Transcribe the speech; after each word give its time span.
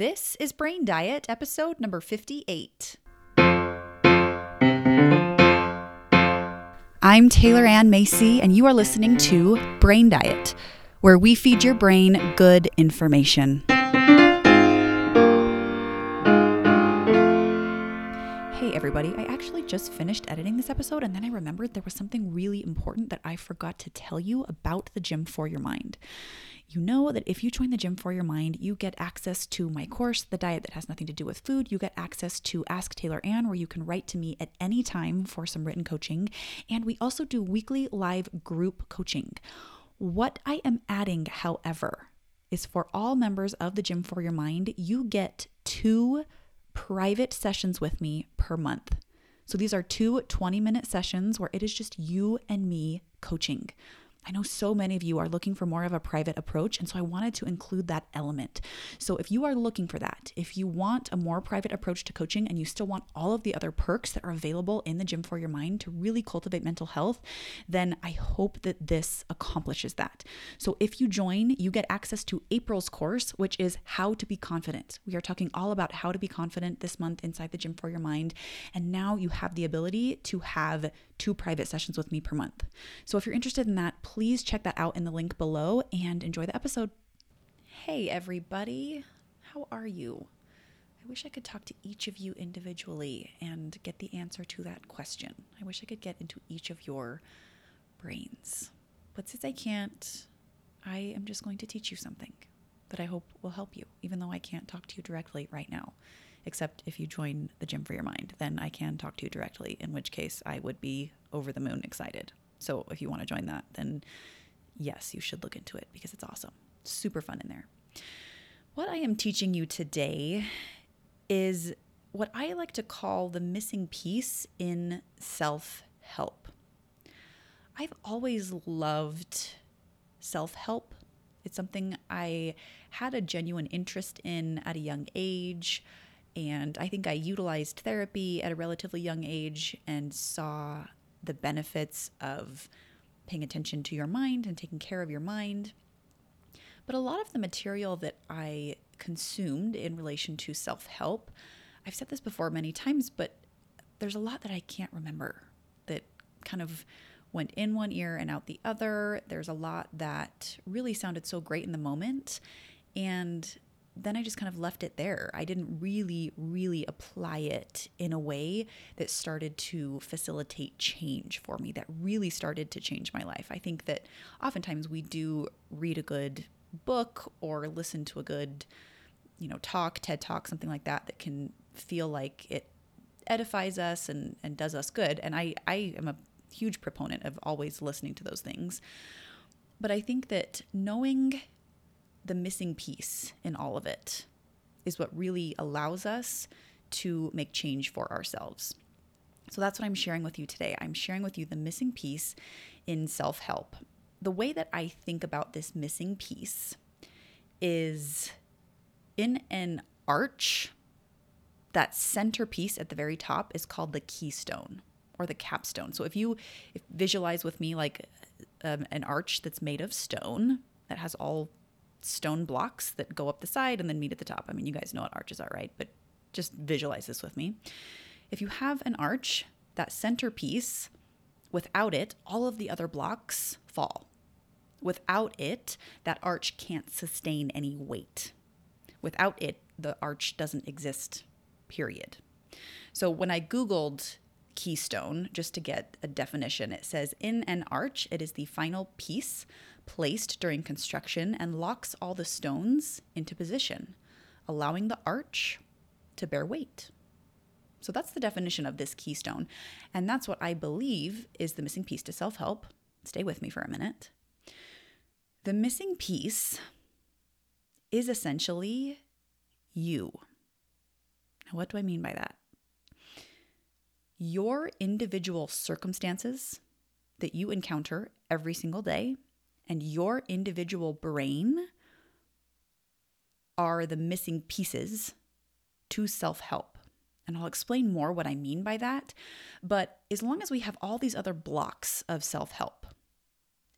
This 0.00 0.34
is 0.40 0.52
Brain 0.52 0.86
Diet, 0.86 1.26
episode 1.28 1.78
number 1.78 2.00
58. 2.00 2.96
I'm 7.02 7.28
Taylor 7.28 7.66
Ann 7.66 7.90
Macy, 7.90 8.40
and 8.40 8.56
you 8.56 8.64
are 8.64 8.72
listening 8.72 9.18
to 9.18 9.58
Brain 9.78 10.08
Diet, 10.08 10.54
where 11.02 11.18
we 11.18 11.34
feed 11.34 11.62
your 11.62 11.74
brain 11.74 12.18
good 12.36 12.70
information. 12.78 13.62
Everybody, 18.90 19.22
I 19.22 19.32
actually 19.32 19.62
just 19.62 19.92
finished 19.92 20.28
editing 20.28 20.56
this 20.56 20.68
episode, 20.68 21.04
and 21.04 21.14
then 21.14 21.24
I 21.24 21.28
remembered 21.28 21.74
there 21.74 21.82
was 21.84 21.94
something 21.94 22.32
really 22.32 22.64
important 22.64 23.10
that 23.10 23.20
I 23.24 23.36
forgot 23.36 23.78
to 23.78 23.90
tell 23.90 24.18
you 24.18 24.44
about 24.48 24.90
the 24.94 25.00
gym 25.00 25.26
for 25.26 25.46
your 25.46 25.60
mind 25.60 25.96
you 26.72 26.80
know 26.80 27.10
that 27.10 27.24
if 27.26 27.42
you 27.42 27.50
join 27.50 27.70
the 27.70 27.76
gym 27.76 27.96
for 27.96 28.12
your 28.12 28.22
mind, 28.22 28.56
you 28.60 28.76
get 28.76 28.94
access 28.96 29.44
to 29.48 29.68
my 29.68 29.86
course, 29.86 30.22
The 30.22 30.38
Diet 30.38 30.62
That 30.62 30.74
Has 30.74 30.88
Nothing 30.88 31.08
to 31.08 31.12
Do 31.12 31.24
with 31.24 31.40
Food. 31.40 31.72
You 31.72 31.78
get 31.78 31.92
access 31.96 32.38
to 32.40 32.64
Ask 32.68 32.94
Taylor 32.94 33.20
Ann, 33.24 33.46
where 33.46 33.56
you 33.56 33.66
can 33.66 33.84
write 33.84 34.06
to 34.08 34.18
me 34.18 34.36
at 34.38 34.50
any 34.60 34.84
time 34.84 35.24
for 35.24 35.46
some 35.46 35.64
written 35.64 35.82
coaching. 35.82 36.30
And 36.68 36.84
we 36.84 36.96
also 37.00 37.24
do 37.24 37.42
weekly 37.42 37.88
live 37.90 38.28
group 38.44 38.88
coaching. 38.88 39.32
What 39.98 40.38
I 40.46 40.60
am 40.64 40.80
adding, 40.88 41.26
however, 41.26 42.06
is 42.52 42.66
for 42.66 42.86
all 42.94 43.16
members 43.16 43.54
of 43.54 43.74
the 43.74 43.82
Gym 43.82 44.04
for 44.04 44.22
Your 44.22 44.30
Mind, 44.30 44.72
you 44.76 45.02
get 45.02 45.48
two 45.64 46.24
private 46.74 47.32
sessions 47.32 47.80
with 47.80 48.00
me 48.00 48.28
per 48.36 48.56
month. 48.56 48.96
So 49.46 49.58
these 49.58 49.74
are 49.74 49.82
two 49.82 50.20
20 50.22 50.60
minute 50.60 50.86
sessions 50.86 51.40
where 51.40 51.50
it 51.52 51.62
is 51.62 51.74
just 51.74 51.98
you 51.98 52.38
and 52.48 52.68
me 52.68 53.02
coaching. 53.20 53.70
I 54.26 54.32
know 54.32 54.42
so 54.42 54.74
many 54.74 54.96
of 54.96 55.02
you 55.02 55.18
are 55.18 55.28
looking 55.28 55.54
for 55.54 55.66
more 55.66 55.84
of 55.84 55.92
a 55.92 56.00
private 56.00 56.38
approach, 56.38 56.78
and 56.78 56.88
so 56.88 56.98
I 56.98 57.02
wanted 57.02 57.34
to 57.34 57.46
include 57.46 57.88
that 57.88 58.06
element. 58.12 58.60
So, 58.98 59.16
if 59.16 59.30
you 59.30 59.44
are 59.44 59.54
looking 59.54 59.86
for 59.86 59.98
that, 59.98 60.32
if 60.36 60.56
you 60.56 60.66
want 60.66 61.08
a 61.10 61.16
more 61.16 61.40
private 61.40 61.72
approach 61.72 62.04
to 62.04 62.12
coaching 62.12 62.46
and 62.46 62.58
you 62.58 62.64
still 62.64 62.86
want 62.86 63.04
all 63.14 63.32
of 63.32 63.42
the 63.44 63.54
other 63.54 63.72
perks 63.72 64.12
that 64.12 64.24
are 64.24 64.30
available 64.30 64.82
in 64.84 64.98
the 64.98 65.04
gym 65.04 65.22
for 65.22 65.38
your 65.38 65.48
mind 65.48 65.80
to 65.82 65.90
really 65.90 66.22
cultivate 66.22 66.62
mental 66.62 66.86
health, 66.86 67.20
then 67.68 67.96
I 68.02 68.10
hope 68.10 68.60
that 68.62 68.86
this 68.86 69.24
accomplishes 69.30 69.94
that. 69.94 70.22
So, 70.58 70.76
if 70.80 71.00
you 71.00 71.08
join, 71.08 71.50
you 71.58 71.70
get 71.70 71.86
access 71.88 72.22
to 72.24 72.42
April's 72.50 72.90
course, 72.90 73.30
which 73.32 73.56
is 73.58 73.78
How 73.84 74.14
to 74.14 74.26
Be 74.26 74.36
Confident. 74.36 74.98
We 75.06 75.16
are 75.16 75.20
talking 75.22 75.50
all 75.54 75.72
about 75.72 75.92
how 75.92 76.12
to 76.12 76.18
be 76.18 76.28
confident 76.28 76.80
this 76.80 77.00
month 77.00 77.24
inside 77.24 77.52
the 77.52 77.58
gym 77.58 77.74
for 77.74 77.88
your 77.88 78.00
mind. 78.00 78.34
And 78.74 78.92
now 78.92 79.16
you 79.16 79.30
have 79.30 79.54
the 79.54 79.64
ability 79.64 80.16
to 80.16 80.40
have 80.40 80.90
two 81.18 81.34
private 81.34 81.68
sessions 81.68 81.98
with 81.98 82.10
me 82.10 82.20
per 82.20 82.34
month. 82.34 82.64
So, 83.04 83.18
if 83.18 83.26
you're 83.26 83.34
interested 83.34 83.66
in 83.66 83.74
that, 83.76 84.02
please 84.14 84.42
check 84.42 84.64
that 84.64 84.74
out 84.76 84.96
in 84.96 85.04
the 85.04 85.10
link 85.12 85.38
below 85.38 85.82
and 85.92 86.24
enjoy 86.24 86.44
the 86.44 86.56
episode. 86.56 86.90
Hey, 87.62 88.10
everybody. 88.10 89.04
How 89.40 89.68
are 89.70 89.86
you? 89.86 90.26
I 91.00 91.08
wish 91.08 91.24
I 91.24 91.28
could 91.28 91.44
talk 91.44 91.64
to 91.66 91.74
each 91.84 92.08
of 92.08 92.18
you 92.18 92.32
individually 92.32 93.30
and 93.40 93.78
get 93.84 94.00
the 94.00 94.12
answer 94.12 94.42
to 94.42 94.64
that 94.64 94.88
question. 94.88 95.32
I 95.60 95.64
wish 95.64 95.80
I 95.80 95.86
could 95.86 96.00
get 96.00 96.16
into 96.18 96.40
each 96.48 96.70
of 96.70 96.88
your 96.88 97.22
brains. 98.02 98.72
But 99.14 99.28
since 99.28 99.44
I 99.44 99.52
can't, 99.52 100.26
I 100.84 101.14
am 101.14 101.24
just 101.24 101.44
going 101.44 101.58
to 101.58 101.66
teach 101.66 101.92
you 101.92 101.96
something 101.96 102.32
that 102.88 102.98
I 102.98 103.04
hope 103.04 103.28
will 103.42 103.50
help 103.50 103.76
you, 103.76 103.84
even 104.02 104.18
though 104.18 104.32
I 104.32 104.40
can't 104.40 104.66
talk 104.66 104.86
to 104.88 104.96
you 104.96 105.04
directly 105.04 105.46
right 105.52 105.70
now. 105.70 105.92
Except 106.46 106.82
if 106.84 106.98
you 106.98 107.06
join 107.06 107.48
the 107.60 107.66
gym 107.66 107.84
for 107.84 107.94
your 107.94 108.02
mind, 108.02 108.34
then 108.38 108.58
I 108.58 108.70
can 108.70 108.98
talk 108.98 109.18
to 109.18 109.26
you 109.26 109.30
directly, 109.30 109.76
in 109.78 109.92
which 109.92 110.10
case 110.10 110.42
I 110.44 110.58
would 110.58 110.80
be 110.80 111.12
over 111.32 111.52
the 111.52 111.60
moon 111.60 111.82
excited. 111.84 112.32
So 112.60 112.84
if 112.90 113.02
you 113.02 113.10
want 113.10 113.22
to 113.22 113.26
join 113.26 113.46
that, 113.46 113.64
then 113.74 114.04
yes, 114.78 115.14
you 115.14 115.20
should 115.20 115.42
look 115.42 115.56
into 115.56 115.76
it 115.76 115.88
because 115.92 116.14
it's 116.14 116.22
awesome. 116.22 116.52
Super 116.84 117.20
fun 117.20 117.40
in 117.40 117.48
there. 117.48 117.66
What 118.74 118.88
I 118.88 118.96
am 118.96 119.16
teaching 119.16 119.52
you 119.52 119.66
today 119.66 120.46
is 121.28 121.72
what 122.12 122.30
I 122.34 122.52
like 122.52 122.72
to 122.72 122.82
call 122.82 123.28
the 123.28 123.40
missing 123.40 123.86
piece 123.88 124.46
in 124.58 125.02
self 125.18 125.82
help. 126.00 126.48
I've 127.78 127.92
always 128.04 128.52
loved 128.66 129.54
self 130.20 130.54
help. 130.54 130.94
It's 131.44 131.56
something 131.56 131.96
I 132.10 132.54
had 132.90 133.14
a 133.14 133.20
genuine 133.20 133.66
interest 133.66 134.20
in 134.22 134.58
at 134.64 134.76
a 134.76 134.80
young 134.80 135.08
age. 135.14 135.82
And 136.36 136.76
I 136.78 136.88
think 136.88 137.06
I 137.06 137.12
utilized 137.12 137.80
therapy 137.80 138.42
at 138.42 138.52
a 138.52 138.54
relatively 138.54 139.00
young 139.00 139.24
age 139.24 139.76
and 139.86 140.12
saw 140.12 140.84
the 141.22 141.34
benefits 141.34 142.10
of 142.20 142.68
paying 143.26 143.42
attention 143.42 143.82
to 143.84 143.94
your 143.94 144.06
mind 144.06 144.46
and 144.46 144.56
taking 144.56 144.78
care 144.78 145.02
of 145.02 145.10
your 145.10 145.20
mind. 145.20 145.72
But 146.86 146.94
a 146.94 146.98
lot 146.98 147.20
of 147.20 147.32
the 147.32 147.38
material 147.38 147.96
that 147.98 148.16
I 148.28 148.76
consumed 148.98 149.76
in 149.76 149.96
relation 149.96 150.36
to 150.38 150.54
self 150.54 150.86
help, 150.86 151.30
I've 151.86 151.94
said 151.94 152.08
this 152.08 152.20
before 152.20 152.50
many 152.50 152.72
times, 152.72 153.10
but 153.10 153.36
there's 153.98 154.14
a 154.14 154.20
lot 154.20 154.40
that 154.42 154.50
I 154.50 154.60
can't 154.60 154.92
remember 154.92 155.42
that 155.86 156.04
kind 156.44 156.62
of 156.62 156.84
went 157.32 157.52
in 157.56 157.74
one 157.74 157.92
ear 157.92 158.16
and 158.16 158.30
out 158.30 158.46
the 158.46 158.58
other. 158.64 159.20
There's 159.28 159.48
a 159.48 159.52
lot 159.52 159.88
that 159.92 160.58
really 160.66 160.94
sounded 160.94 161.26
so 161.26 161.40
great 161.40 161.64
in 161.64 161.72
the 161.72 161.78
moment. 161.78 162.40
And 162.96 163.56
then 164.02 164.16
I 164.16 164.22
just 164.22 164.36
kind 164.36 164.48
of 164.48 164.58
left 164.58 164.82
it 164.82 164.96
there. 164.96 165.30
I 165.34 165.44
didn't 165.44 165.78
really, 165.80 166.32
really 166.36 166.84
apply 166.86 167.38
it 167.38 167.88
in 167.98 168.12
a 168.12 168.18
way 168.18 168.66
that 168.96 169.10
started 169.10 169.56
to 169.58 170.00
facilitate 170.00 170.78
change 170.78 171.38
for 171.38 171.58
me, 171.58 171.72
that 171.72 171.86
really 172.00 172.30
started 172.30 172.70
to 172.72 172.80
change 172.80 173.12
my 173.12 173.22
life. 173.22 173.48
I 173.50 173.58
think 173.58 173.84
that 173.84 174.06
oftentimes 174.42 174.88
we 174.88 175.02
do 175.02 175.48
read 175.70 175.98
a 175.98 176.02
good 176.02 176.46
book 176.84 177.32
or 177.40 177.68
listen 177.68 178.04
to 178.06 178.20
a 178.20 178.22
good, 178.22 178.64
you 179.38 179.48
know, 179.48 179.58
talk, 179.62 179.98
TED 179.98 180.20
talk, 180.20 180.48
something 180.48 180.70
like 180.70 180.84
that, 180.84 181.06
that 181.06 181.18
can 181.18 181.52
feel 181.74 182.08
like 182.08 182.46
it 182.50 182.70
edifies 183.26 183.78
us 183.78 184.08
and, 184.08 184.36
and 184.42 184.56
does 184.56 184.74
us 184.74 184.90
good. 184.90 185.20
And 185.22 185.34
I, 185.34 185.54
I 185.66 185.94
am 185.96 186.08
a 186.08 186.16
huge 186.52 186.80
proponent 186.80 187.24
of 187.24 187.38
always 187.42 187.80
listening 187.80 188.14
to 188.14 188.24
those 188.24 188.40
things. 188.40 188.80
But 189.80 189.90
I 189.90 190.00
think 190.00 190.28
that 190.28 190.62
knowing 190.72 191.40
the 192.24 192.34
missing 192.34 192.74
piece 192.74 193.32
in 193.44 193.56
all 193.56 193.76
of 193.76 193.86
it 193.86 194.26
is 194.84 194.98
what 194.98 195.16
really 195.16 195.54
allows 195.58 196.06
us 196.06 196.48
to 196.90 197.30
make 197.32 197.52
change 197.52 197.92
for 197.92 198.10
ourselves. 198.10 198.74
So 199.50 199.60
that's 199.60 199.78
what 199.78 199.86
I'm 199.86 199.94
sharing 199.94 200.22
with 200.22 200.38
you 200.38 200.46
today. 200.46 200.76
I'm 200.80 200.94
sharing 200.94 201.22
with 201.22 201.36
you 201.36 201.44
the 201.44 201.56
missing 201.56 201.92
piece 201.92 202.34
in 202.86 203.06
self 203.06 203.40
help. 203.40 203.76
The 204.22 204.30
way 204.30 204.52
that 204.52 204.68
I 204.72 204.88
think 204.88 205.24
about 205.24 205.52
this 205.52 205.74
missing 205.74 206.16
piece 206.16 206.76
is 207.60 208.30
in 209.16 209.40
an 209.50 209.82
arch, 210.06 210.72
that 211.72 211.94
centerpiece 211.94 212.78
at 212.78 212.88
the 212.88 212.96
very 212.96 213.16
top 213.16 213.52
is 213.54 213.64
called 213.64 213.92
the 213.92 214.00
keystone 214.00 214.82
or 215.18 215.26
the 215.26 215.34
capstone. 215.34 215.92
So 215.92 216.04
if 216.04 216.16
you 216.16 216.36
visualize 216.92 217.44
with 217.44 217.60
me 217.60 217.74
like 217.74 218.06
um, 218.64 218.86
an 218.90 219.04
arch 219.04 219.42
that's 219.42 219.62
made 219.62 219.80
of 219.80 219.92
stone 219.92 220.60
that 220.88 220.98
has 220.98 221.14
all 221.14 221.50
stone 222.02 222.44
blocks 222.44 222.90
that 222.90 223.14
go 223.14 223.28
up 223.28 223.40
the 223.40 223.46
side 223.46 223.80
and 223.80 223.88
then 223.88 223.98
meet 223.98 224.12
at 224.12 224.18
the 224.18 224.24
top. 224.24 224.46
I 224.48 224.52
mean, 224.52 224.66
you 224.66 224.72
guys 224.72 224.92
know 224.94 225.02
what 225.02 225.14
arches 225.14 225.40
are, 225.40 225.50
right? 225.52 225.72
But 225.78 225.88
just 226.32 226.52
visualize 226.52 227.06
this 227.06 227.22
with 227.22 227.36
me. 227.36 227.54
If 228.30 228.40
you 228.40 228.48
have 228.48 228.82
an 228.86 228.94
arch, 228.98 229.46
that 229.74 229.92
centerpiece, 229.92 230.88
without 231.52 231.94
it, 231.94 232.14
all 232.26 232.46
of 232.46 232.58
the 232.58 232.70
other 232.70 232.88
blocks 232.88 233.58
fall. 233.66 234.08
Without 234.80 235.34
it, 235.38 235.76
that 236.04 236.18
arch 236.22 236.56
can't 236.56 236.90
sustain 236.90 237.50
any 237.50 237.76
weight. 237.76 238.32
Without 239.02 239.40
it, 239.42 239.62
the 239.78 239.96
arch 240.00 240.36
doesn't 240.36 240.68
exist, 240.68 241.24
period. 241.68 242.18
So 242.92 243.10
when 243.10 243.30
I 243.30 243.40
Googled 243.40 244.16
keystone, 244.54 245.28
just 245.32 245.54
to 245.54 245.60
get 245.60 245.96
a 246.02 246.06
definition, 246.06 246.72
it 246.72 246.84
says 246.84 247.14
in 247.20 247.44
an 247.44 247.64
arch, 247.70 248.08
it 248.10 248.20
is 248.20 248.32
the 248.32 248.44
final 248.44 248.90
piece 248.96 249.46
placed 249.90 250.38
during 250.38 250.62
construction 250.62 251.34
and 251.34 251.58
locks 251.58 251.96
all 252.00 252.14
the 252.14 252.24
stones 252.24 253.02
into 253.16 253.34
position, 253.34 253.96
allowing 254.46 254.86
the 254.86 255.00
arch 255.04 255.58
to 256.14 256.28
bear 256.28 256.46
weight. 256.46 256.92
So 257.80 257.90
that's 257.90 258.12
the 258.12 258.20
definition 258.20 258.66
of 258.66 258.76
this 258.76 258.94
keystone. 258.94 259.48
And 259.92 260.08
that's 260.08 260.28
what 260.28 260.40
I 260.40 260.54
believe 260.54 261.26
is 261.40 261.54
the 261.54 261.62
missing 261.62 261.82
piece 261.82 262.04
to 262.04 262.12
self 262.12 262.36
help. 262.36 262.68
Stay 263.02 263.24
with 263.24 263.42
me 263.42 263.50
for 263.50 263.62
a 263.62 263.68
minute. 263.68 264.10
The 265.42 265.52
missing 265.52 265.96
piece 265.96 266.60
is 267.90 268.08
essentially 268.08 269.00
you. 269.74 270.12
Now, 271.46 271.58
what 271.58 271.68
do 271.68 271.78
I 271.78 271.82
mean 271.82 272.00
by 272.00 272.12
that? 272.12 272.36
Your 274.18 274.70
individual 274.78 275.48
circumstances 275.48 276.60
that 277.18 277.34
you 277.34 277.50
encounter 277.50 278.10
every 278.30 278.54
single 278.54 278.82
day 278.82 279.16
and 279.70 279.84
your 279.84 280.24
individual 280.28 280.92
brain 280.92 281.68
are 283.56 283.86
the 283.86 283.96
missing 283.96 284.42
pieces 284.42 285.14
to 285.90 286.08
self 286.08 286.40
help. 286.40 286.76
And 287.26 287.38
I'll 287.38 287.46
explain 287.46 287.92
more 287.92 288.12
what 288.12 288.26
I 288.26 288.34
mean 288.34 288.64
by 288.64 288.76
that. 288.78 289.14
But 289.62 290.00
as 290.10 290.24
long 290.24 290.42
as 290.42 290.50
we 290.50 290.60
have 290.60 290.76
all 290.82 290.98
these 290.98 291.14
other 291.14 291.32
blocks 291.32 292.02
of 292.08 292.24
self 292.24 292.50
help, 292.50 292.84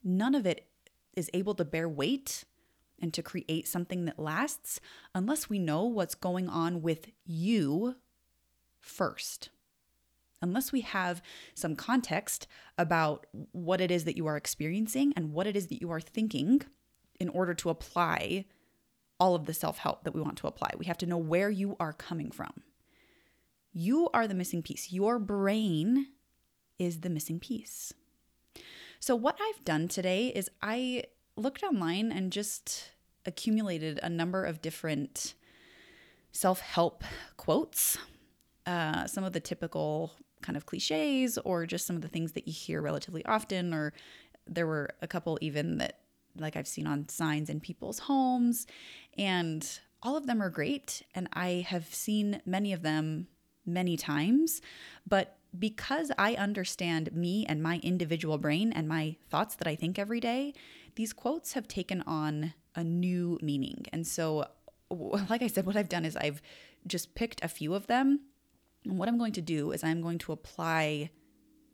none 0.03 0.35
of 0.35 0.47
it 0.47 0.67
is 1.15 1.31
able 1.35 1.55
to 1.57 1.65
bear 1.65 1.89
weight 1.89 2.45
and 2.99 3.13
to 3.13 3.23
create 3.23 3.69
something 3.69 4.07
that 4.07 4.19
lasts 4.19 4.81
unless 5.15 5.51
we 5.51 5.59
know 5.59 5.85
what's 5.85 6.15
going 6.15 6.49
on 6.49 6.81
with 6.81 7.09
you 7.27 7.97
first. 8.81 9.51
Unless 10.43 10.73
we 10.73 10.83
have 10.83 11.23
some 11.55 11.77
context 11.77 12.47
about 12.77 13.27
what 13.53 13.81
it 13.81 13.91
is 13.91 14.05
that 14.05 14.17
you 14.17 14.27
are 14.27 14.37
experiencing 14.37 15.13
and 15.17 15.33
what 15.33 15.47
it 15.47 15.57
is 15.57 15.69
that 15.69 15.81
you 15.81 15.91
are 15.91 16.01
thinking 16.01 16.63
in 17.21 17.29
order 17.29 17.55
to 17.55 17.71
apply 17.71 18.45
all 19.21 19.35
of 19.37 19.47
the 19.47 19.55
self 19.55 19.79
help 19.79 20.03
that 20.05 20.15
we 20.15 20.21
want 20.21 20.37
to 20.39 20.49
apply. 20.49 20.71
We 20.77 20.87
have 20.87 20.99
to 20.99 21.07
know 21.07 21.17
where 21.17 21.49
you 21.49 21.77
are 21.79 21.93
coming 21.93 22.31
from. 22.31 22.63
You 23.73 24.11
are 24.13 24.27
the 24.27 24.35
missing 24.35 24.63
piece. 24.63 24.93
Your 24.93 25.19
brain 25.19 26.09
is 26.79 27.01
the 27.01 27.11
missing 27.11 27.39
piece. 27.39 27.95
So, 28.99 29.15
what 29.15 29.39
I've 29.41 29.65
done 29.65 29.89
today 29.89 30.29
is 30.29 30.51
I 30.61 31.05
looked 31.37 31.63
online 31.63 32.13
and 32.13 32.33
just 32.33 32.91
accumulated 33.25 34.01
a 34.03 34.09
number 34.09 34.45
of 34.45 34.61
different 34.61 35.35
self 36.33 36.61
help 36.61 37.05
quotes, 37.37 37.97
uh, 38.67 39.07
some 39.07 39.25
of 39.25 39.33
the 39.33 39.41
typical 39.41 40.13
kind 40.43 40.57
of 40.57 40.67
cliches, 40.67 41.39
or 41.39 41.67
just 41.67 41.87
some 41.87 41.97
of 41.97 42.03
the 42.03 42.09
things 42.09 42.33
that 42.33 42.47
you 42.47 42.53
hear 42.53 42.83
relatively 42.83 43.25
often. 43.25 43.73
Or 43.73 43.93
there 44.47 44.67
were 44.67 44.91
a 45.01 45.07
couple 45.07 45.39
even 45.41 45.79
that, 45.79 46.01
like, 46.37 46.57
I've 46.57 46.69
seen 46.69 46.87
on 46.87 47.09
signs 47.09 47.49
in 47.49 47.61
people's 47.61 48.01
homes. 48.01 48.67
And 49.17 49.67
all 50.03 50.17
of 50.17 50.27
them 50.27 50.43
are 50.43 50.51
great. 50.51 51.03
And 51.15 51.29
I 51.33 51.65
have 51.69 51.87
seen 51.95 52.43
many 52.45 52.73
of 52.73 52.83
them 52.83 53.29
many 53.65 53.97
times. 53.97 54.61
But 55.07 55.39
because 55.59 56.11
I 56.19 56.35
understand 56.35 57.15
me 57.15 57.45
and 57.47 57.63
my 57.63 57.79
individual 57.83 58.39
brain 58.39 58.73
and 58.73 58.89
my 58.89 59.17
thoughts 59.29 59.55
that 59.57 59.69
I 59.69 59.77
think 59.77 59.99
every 59.99 60.21
day, 60.21 60.55
these 60.95 61.13
quotes 61.13 61.53
have 61.53 61.69
taken 61.69 62.03
on 62.03 62.55
a 62.75 62.83
new 62.83 63.39
meaning. 63.43 63.87
And 63.93 64.07
so, 64.07 64.47
like 64.91 65.43
I 65.43 65.47
said, 65.47 65.67
what 65.67 65.77
I've 65.77 65.89
done 65.89 66.05
is 66.05 66.17
I've 66.17 66.43
just 66.87 67.15
picked 67.15 67.45
a 67.45 67.49
few 67.49 67.75
of 67.75 67.87
them. 67.87 68.21
And 68.85 68.99
what 68.99 69.09
I'm 69.09 69.19
going 69.19 69.33
to 69.33 69.41
do 69.41 69.73
is 69.73 69.85
I'm 69.85 70.01
going 70.01 70.19
to 70.19 70.33
apply 70.33 71.11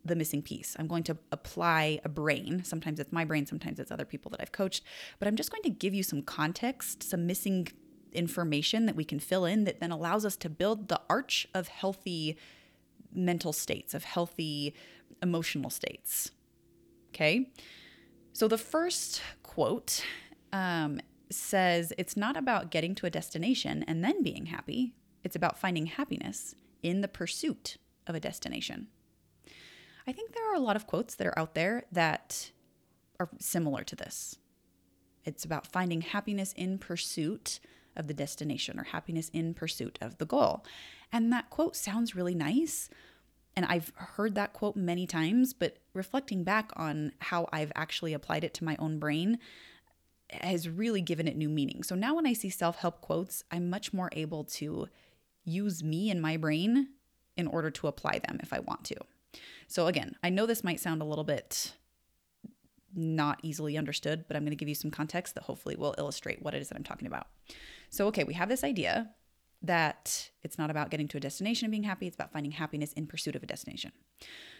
the 0.04 0.16
missing 0.16 0.42
piece. 0.42 0.76
I'm 0.78 0.86
going 0.86 1.02
to 1.04 1.16
apply 1.32 2.00
a 2.04 2.08
brain. 2.08 2.62
Sometimes 2.64 3.00
it's 3.00 3.12
my 3.12 3.24
brain, 3.24 3.46
sometimes 3.46 3.78
it's 3.78 3.90
other 3.90 4.04
people 4.04 4.30
that 4.30 4.40
I've 4.40 4.52
coached, 4.52 4.84
but 5.18 5.28
I'm 5.28 5.36
just 5.36 5.50
going 5.50 5.62
to 5.64 5.70
give 5.70 5.94
you 5.94 6.02
some 6.02 6.22
context, 6.22 7.02
some 7.02 7.26
missing 7.26 7.68
information 8.12 8.86
that 8.86 8.96
we 8.96 9.04
can 9.04 9.20
fill 9.20 9.44
in 9.44 9.64
that 9.64 9.80
then 9.80 9.90
allows 9.90 10.24
us 10.24 10.36
to 10.36 10.48
build 10.48 10.88
the 10.88 11.00
arch 11.10 11.46
of 11.54 11.68
healthy 11.68 12.38
mental 13.12 13.52
states, 13.52 13.94
of 13.94 14.04
healthy 14.04 14.74
emotional 15.22 15.70
states. 15.70 16.30
Okay. 17.10 17.50
So 18.32 18.48
the 18.48 18.58
first 18.58 19.20
quote 19.42 20.04
um, 20.52 21.00
says 21.30 21.92
it's 21.98 22.16
not 22.16 22.36
about 22.36 22.70
getting 22.70 22.94
to 22.96 23.06
a 23.06 23.10
destination 23.10 23.84
and 23.86 24.04
then 24.04 24.22
being 24.22 24.46
happy, 24.46 24.94
it's 25.24 25.36
about 25.36 25.58
finding 25.58 25.86
happiness 25.86 26.54
in 26.82 27.00
the 27.00 27.08
pursuit 27.08 27.76
of 28.06 28.14
a 28.14 28.20
destination. 28.20 28.88
I 30.06 30.12
think 30.12 30.32
there 30.32 30.50
are 30.50 30.56
a 30.56 30.60
lot 30.60 30.76
of 30.76 30.86
quotes 30.86 31.14
that 31.16 31.26
are 31.26 31.38
out 31.38 31.54
there 31.54 31.84
that 31.92 32.50
are 33.20 33.28
similar 33.38 33.84
to 33.84 33.96
this. 33.96 34.36
It's 35.24 35.44
about 35.44 35.66
finding 35.66 36.00
happiness 36.00 36.54
in 36.54 36.78
pursuit 36.78 37.60
of 37.96 38.06
the 38.06 38.14
destination 38.14 38.78
or 38.78 38.84
happiness 38.84 39.28
in 39.30 39.52
pursuit 39.52 39.98
of 40.00 40.16
the 40.18 40.24
goal. 40.24 40.64
And 41.12 41.32
that 41.32 41.50
quote 41.50 41.76
sounds 41.76 42.14
really 42.14 42.34
nice. 42.34 42.88
And 43.56 43.66
I've 43.66 43.92
heard 43.96 44.34
that 44.36 44.52
quote 44.52 44.76
many 44.76 45.06
times, 45.06 45.52
but 45.52 45.78
reflecting 45.92 46.44
back 46.44 46.70
on 46.76 47.12
how 47.18 47.48
I've 47.52 47.72
actually 47.74 48.14
applied 48.14 48.44
it 48.44 48.54
to 48.54 48.64
my 48.64 48.76
own 48.78 48.98
brain 48.98 49.38
has 50.30 50.68
really 50.68 51.00
given 51.00 51.26
it 51.26 51.36
new 51.36 51.48
meaning. 51.48 51.82
So 51.82 51.94
now 51.94 52.14
when 52.14 52.26
I 52.26 52.34
see 52.34 52.50
self 52.50 52.76
help 52.76 53.00
quotes, 53.00 53.42
I'm 53.50 53.68
much 53.68 53.92
more 53.92 54.10
able 54.12 54.44
to 54.44 54.88
use 55.48 55.82
me 55.82 56.10
and 56.10 56.20
my 56.20 56.36
brain 56.36 56.88
in 57.36 57.46
order 57.46 57.70
to 57.70 57.86
apply 57.86 58.20
them 58.26 58.38
if 58.42 58.52
I 58.52 58.60
want 58.60 58.84
to. 58.86 58.96
So 59.66 59.86
again, 59.86 60.16
I 60.22 60.30
know 60.30 60.46
this 60.46 60.64
might 60.64 60.80
sound 60.80 61.02
a 61.02 61.04
little 61.04 61.24
bit 61.24 61.74
not 62.94 63.38
easily 63.42 63.76
understood, 63.76 64.24
but 64.26 64.36
I'm 64.36 64.42
going 64.42 64.50
to 64.50 64.56
give 64.56 64.68
you 64.68 64.74
some 64.74 64.90
context 64.90 65.34
that 65.34 65.44
hopefully 65.44 65.76
will 65.76 65.94
illustrate 65.98 66.42
what 66.42 66.54
it 66.54 66.62
is 66.62 66.68
that 66.68 66.76
I'm 66.76 66.84
talking 66.84 67.06
about. 67.06 67.28
So, 67.90 68.06
okay, 68.08 68.24
we 68.24 68.34
have 68.34 68.48
this 68.48 68.64
idea 68.64 69.10
that 69.62 70.30
it's 70.42 70.58
not 70.58 70.70
about 70.70 70.90
getting 70.90 71.08
to 71.08 71.16
a 71.16 71.20
destination 71.20 71.66
and 71.66 71.72
being 71.72 71.82
happy, 71.82 72.06
it's 72.06 72.14
about 72.14 72.32
finding 72.32 72.52
happiness 72.52 72.92
in 72.92 73.06
pursuit 73.06 73.36
of 73.36 73.42
a 73.42 73.46
destination. 73.46 73.92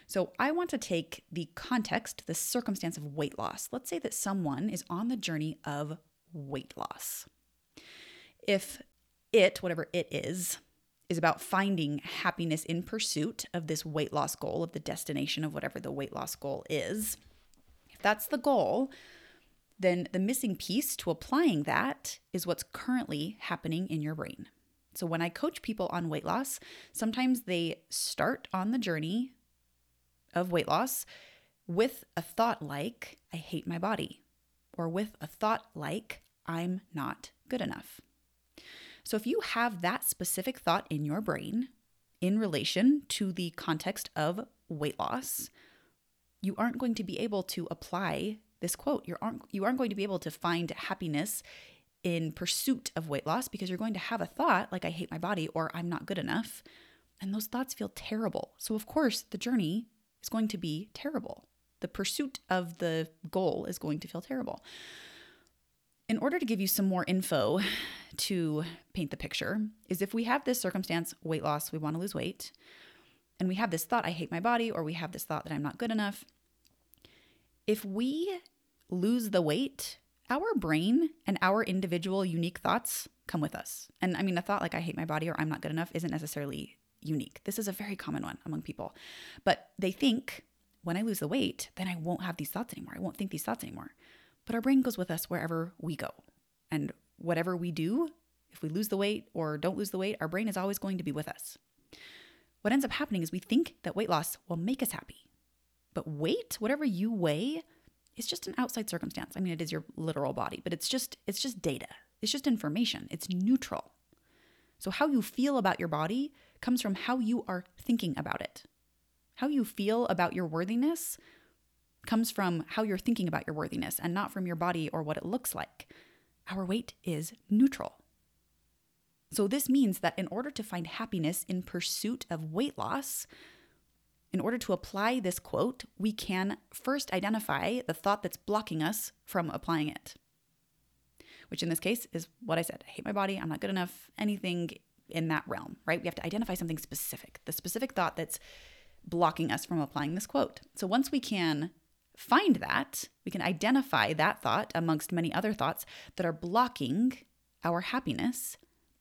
So, 0.07 0.33
I 0.39 0.51
want 0.51 0.71
to 0.71 0.79
take 0.79 1.25
the 1.33 1.49
context, 1.55 2.27
the 2.27 2.35
circumstance 2.35 2.97
of 2.97 3.05
weight 3.05 3.39
loss. 3.39 3.69
Let's 3.73 3.91
say 3.91 3.99
that 4.01 4.15
someone 4.15 4.69
is 4.69 4.85
on 4.91 5.09
the 5.09 5.17
journey 5.17 5.59
of 5.65 5.99
weight 6.33 6.75
loss. 6.77 7.27
If 8.47 8.83
it, 9.33 9.63
whatever 9.63 9.89
it 9.93 10.09
is, 10.11 10.59
is 11.09 11.19
about 11.19 11.41
finding 11.41 11.99
happiness 11.99 12.65
in 12.65 12.83
pursuit 12.83 13.45
of 13.55 13.67
this 13.67 13.85
weight 13.85 14.13
loss 14.13 14.37
goal, 14.37 14.63
of 14.63 14.73
the 14.73 14.81
destination 14.81 15.45
of 15.45 15.55
whatever 15.55 15.81
the 15.81 15.93
weight 15.93 16.15
loss 16.15 16.35
goal 16.35 16.65
is, 16.69 17.17
if 17.89 18.03
that's 18.03 18.27
the 18.27 18.39
goal, 18.39 18.91
then 19.81 20.09
the 20.13 20.19
missing 20.19 20.57
piece 20.57 20.97
to 20.97 21.11
applying 21.11 21.63
that 21.65 22.19
is 22.33 22.47
what's 22.47 22.65
currently 22.73 23.37
happening 23.41 23.87
in 23.89 24.03
your 24.03 24.15
brain. 24.15 24.49
So 24.95 25.07
when 25.07 25.23
I 25.23 25.29
coach 25.29 25.63
people 25.63 25.89
on 25.93 26.09
weight 26.09 26.25
loss, 26.25 26.59
sometimes 26.93 27.43
they 27.43 27.83
start 27.89 28.49
on 28.53 28.73
the 28.73 28.79
journey 28.79 29.33
of 30.35 30.53
weight 30.53 30.69
loss 30.69 31.07
with 31.67 32.05
a 32.17 32.23
thought 32.23 32.63
like, 32.63 33.19
I 33.33 33.37
hate 33.37 33.67
my 33.67 33.79
body, 33.79 34.21
or 34.77 34.89
with 34.89 35.17
a 35.21 35.27
thought 35.27 35.67
like, 35.75 36.23
I'm 36.47 36.81
not 36.93 37.31
good 37.49 37.61
enough. 37.61 38.01
So 39.09 39.17
if 39.17 39.27
you 39.27 39.41
have 39.41 39.81
that 39.81 40.05
specific 40.05 40.59
thought 40.59 40.87
in 40.91 41.07
your 41.07 41.23
brain 41.23 41.69
in 42.21 42.39
relation 42.39 43.05
to 43.09 43.33
the 43.33 43.49
context 43.57 44.11
of 44.15 44.47
weight 44.69 44.99
loss, 44.99 45.49
you 46.43 46.55
aren't 46.59 46.77
going 46.77 46.95
to 46.97 47.03
be 47.03 47.19
able 47.19 47.43
to 47.45 47.67
apply 47.71 48.41
this 48.61 48.77
quote. 48.77 49.09
You 49.09 49.17
aren't 49.23 49.45
you 49.51 49.65
aren't 49.65 49.79
going 49.79 49.89
to 49.89 49.97
be 49.97 50.03
able 50.03 50.19
to 50.19 50.31
find 50.31 50.71
happiness 50.73 51.43
in 52.03 52.33
pursuit 52.33 52.91
of 52.97 53.09
weight 53.09 53.27
loss 53.27 53.49
because 53.49 53.71
you're 53.71 53.79
going 53.79 53.95
to 53.95 53.99
have 53.99 54.21
a 54.21 54.27
thought 54.27 54.71
like 54.71 54.85
I 54.85 54.91
hate 54.91 55.11
my 55.11 55.17
body 55.17 55.49
or 55.55 55.71
I'm 55.73 55.89
not 55.89 56.05
good 56.05 56.19
enough. 56.19 56.63
And 57.19 57.35
those 57.35 57.47
thoughts 57.47 57.73
feel 57.73 57.91
terrible. 57.95 58.53
So 58.59 58.75
of 58.75 58.85
course, 58.85 59.23
the 59.23 59.39
journey 59.39 59.87
is 60.23 60.29
going 60.29 60.49
to 60.49 60.59
be 60.59 60.91
terrible. 60.93 61.49
The 61.81 61.89
pursuit 61.89 62.41
of 62.51 62.77
the 62.77 63.09
goal 63.31 63.65
is 63.65 63.79
going 63.79 64.01
to 64.01 64.09
feel 64.09 64.21
terrible. 64.21 64.63
In 66.09 66.19
order 66.19 66.39
to 66.39 66.47
give 66.47 66.61
you 66.61 66.67
some 66.67 66.87
more 66.87 67.05
info 67.07 67.61
to 68.17 68.65
paint 68.95 69.11
the 69.11 69.17
picture, 69.17 69.61
is 69.91 70.01
if 70.01 70.15
we 70.15 70.25
have 70.25 70.45
this 70.45 70.61
circumstance, 70.61 71.15
weight 71.23 71.43
loss, 71.43 71.71
we 71.71 71.79
want 71.79 71.97
to 71.97 72.01
lose 72.01 72.15
weight, 72.15 72.51
and 73.39 73.49
we 73.49 73.57
have 73.57 73.71
this 73.71 73.85
thought, 73.85 74.07
I 74.07 74.11
hate 74.11 74.31
my 74.31 74.41
body, 74.41 74.71
or 74.71 74.83
we 74.83 74.95
have 74.95 75.13
this 75.13 75.25
thought 75.25 75.45
that 75.45 75.53
I'm 75.53 75.63
not 75.63 75.77
good 75.77 75.91
enough, 75.91 76.25
if 77.67 77.85
we 77.85 78.41
lose 78.89 79.31
the 79.31 79.43
weight, 79.43 79.99
our 80.31 80.55
brain 80.57 81.11
and 81.27 81.39
our 81.43 81.63
individual 81.63 82.25
unique 82.25 82.59
thoughts 82.59 83.09
come 83.27 83.43
with 83.43 83.55
us. 83.55 83.89
And 84.01 84.17
I 84.17 84.23
mean, 84.23 84.39
a 84.39 84.43
thought 84.43 84.63
like 84.63 84.75
I 84.75 84.81
hate 84.81 84.97
my 84.97 85.05
body 85.05 85.29
or 85.29 85.39
I'm 85.39 85.51
not 85.51 85.61
good 85.61 85.71
enough 85.71 85.91
isn't 85.95 86.11
necessarily 86.11 86.79
unique. 87.03 87.43
This 87.45 87.59
is 87.59 87.69
a 87.69 87.73
very 87.73 87.97
common 87.97 88.23
one 88.23 88.39
among 88.47 88.63
people. 88.63 88.95
But 89.45 89.69
they 89.79 89.93
think 89.93 90.45
when 90.83 90.97
I 90.97 91.03
lose 91.03 91.19
the 91.19 91.29
weight, 91.29 91.69
then 91.77 91.89
I 91.89 91.97
won't 91.97 92.23
have 92.23 92.39
these 92.39 92.51
thoughts 92.51 92.73
anymore. 92.73 92.95
I 92.97 93.01
won't 93.01 93.17
think 93.17 93.31
these 93.31 93.43
thoughts 93.43 93.63
anymore. 93.63 93.93
But 94.49 94.55
our 94.55 94.63
brain 94.63 94.81
goes 94.81 94.97
with 94.97 95.11
us 95.11 95.29
wherever 95.29 95.75
we 95.79 95.95
go. 95.95 96.09
And 96.71 96.91
whatever 97.19 97.55
we 97.55 97.71
do, 97.71 98.09
if 98.51 98.63
we 98.63 98.71
lose 98.71 98.89
the 98.89 98.97
weight 98.97 99.29
or 99.35 99.59
don't 99.59 99.77
lose 99.77 99.91
the 99.91 99.99
weight, 99.99 100.17
our 100.23 100.27
brain 100.27 100.49
is 100.49 100.57
always 100.57 100.79
going 100.79 100.97
to 100.97 101.05
be 101.05 101.13
with 101.13 101.29
us. 101.29 101.59
What 102.63 102.73
ends 102.73 102.83
up 102.85 102.93
happening 102.93 103.23
is 103.23 103.31
we 103.31 103.41
think 103.41 103.75
that 103.83 103.95
weight 103.95 104.09
loss 104.09 104.39
will 104.49 104.57
make 104.57 104.83
us 104.83 104.93
happy. 104.93 105.27
But 105.93 106.09
weight, 106.09 106.57
whatever 106.61 106.87
you 106.87 107.13
weigh, 107.13 107.63
is 108.17 108.27
just 108.27 108.47
an 108.47 108.55
outside 108.57 108.89
circumstance. 108.89 109.35
I 109.37 109.41
mean, 109.41 109.53
it 109.53 109.61
is 109.61 109.71
your 109.71 109.85
literal 109.97 110.33
body, 110.33 110.63
but 110.65 110.73
it's 110.73 110.89
just 110.89 111.19
it's 111.27 111.43
just 111.43 111.61
data. 111.61 111.89
It's 112.23 112.33
just 112.33 112.47
information. 112.47 113.07
It's 113.11 113.29
neutral. 113.29 113.93
So 114.79 114.91
how 114.91 115.09
you 115.09 115.21
feel 115.21 115.59
about 115.59 115.79
your 115.79 115.89
body 115.89 116.33
comes 116.63 116.81
from 116.81 116.95
how 116.95 117.19
you 117.19 117.45
are 117.49 117.65
thinking 117.77 118.15
about 118.17 118.41
it. 118.41 118.63
How 119.35 119.49
you 119.49 119.67
feel 119.67 120.07
about 120.07 120.33
your 120.33 120.47
worthiness 120.47 121.19
comes 122.09 122.31
from 122.31 122.65
how 122.69 122.83
you're 122.83 122.99
thinking 122.99 123.29
about 123.29 123.45
your 123.47 123.55
worthiness 123.55 124.01
and 124.03 124.15
not 124.15 124.33
from 124.33 124.47
your 124.47 124.57
body 124.57 124.89
or 124.89 125.03
what 125.03 125.19
it 125.19 125.27
looks 125.27 125.55
like. 125.55 125.93
Our 126.51 126.65
weight 126.65 126.95
is 127.05 127.35
neutral. 127.51 127.97
So, 129.31 129.47
this 129.47 129.69
means 129.69 129.99
that 129.99 130.19
in 130.19 130.27
order 130.29 130.51
to 130.51 130.63
find 130.63 130.87
happiness 130.87 131.45
in 131.49 131.63
pursuit 131.63 132.25
of 132.31 132.51
weight 132.51 132.79
loss, 132.79 133.27
in 134.33 134.41
order 134.41 134.57
to 134.57 134.73
apply 134.73 135.21
this 135.21 135.39
quote, 135.39 135.85
we 135.99 136.13
can 136.13 136.57
first 136.73 137.13
identify 137.13 137.81
the 137.87 137.93
thought 137.93 138.23
that's 138.23 138.39
blocking 138.39 138.83
us 138.83 139.13
from 139.27 139.51
applying 139.51 139.89
it, 139.89 140.15
which 141.49 141.63
in 141.63 141.69
this 141.69 141.79
case 141.79 142.07
is 142.15 142.29
what 142.43 142.59
I 142.59 142.63
said 142.63 142.85
I 142.89 142.91
hate 142.91 143.05
my 143.05 143.13
body, 143.13 143.37
I'm 143.37 143.51
not 143.51 143.61
good 143.61 143.71
enough, 143.71 144.11
anything 144.17 144.71
in 145.11 145.29
that 145.29 145.45
realm, 145.47 145.77
right? 145.85 146.01
We 146.01 146.07
have 146.07 146.15
to 146.15 146.25
identify 146.27 146.55
something 146.55 146.79
specific, 146.79 147.41
the 147.45 147.53
specific 147.53 147.93
thought 147.93 148.17
that's 148.17 148.39
blocking 149.05 149.53
us 149.53 149.67
from 149.67 149.81
applying 149.81 150.15
this 150.15 150.27
quote. 150.27 150.61
So 150.75 150.87
once 150.87 151.13
we 151.13 151.21
can 151.21 151.71
find 152.19 152.57
that, 152.57 153.09
we 153.25 153.31
can 153.31 153.41
identify 153.41 154.13
that 154.13 154.43
thought 154.43 154.73
amongst 154.75 155.13
many 155.13 155.33
other 155.33 155.53
thoughts 155.53 155.87
that 156.17 156.27
are 156.27 156.33
blocking 156.33 157.17
our 157.63 157.81
happiness 157.81 158.57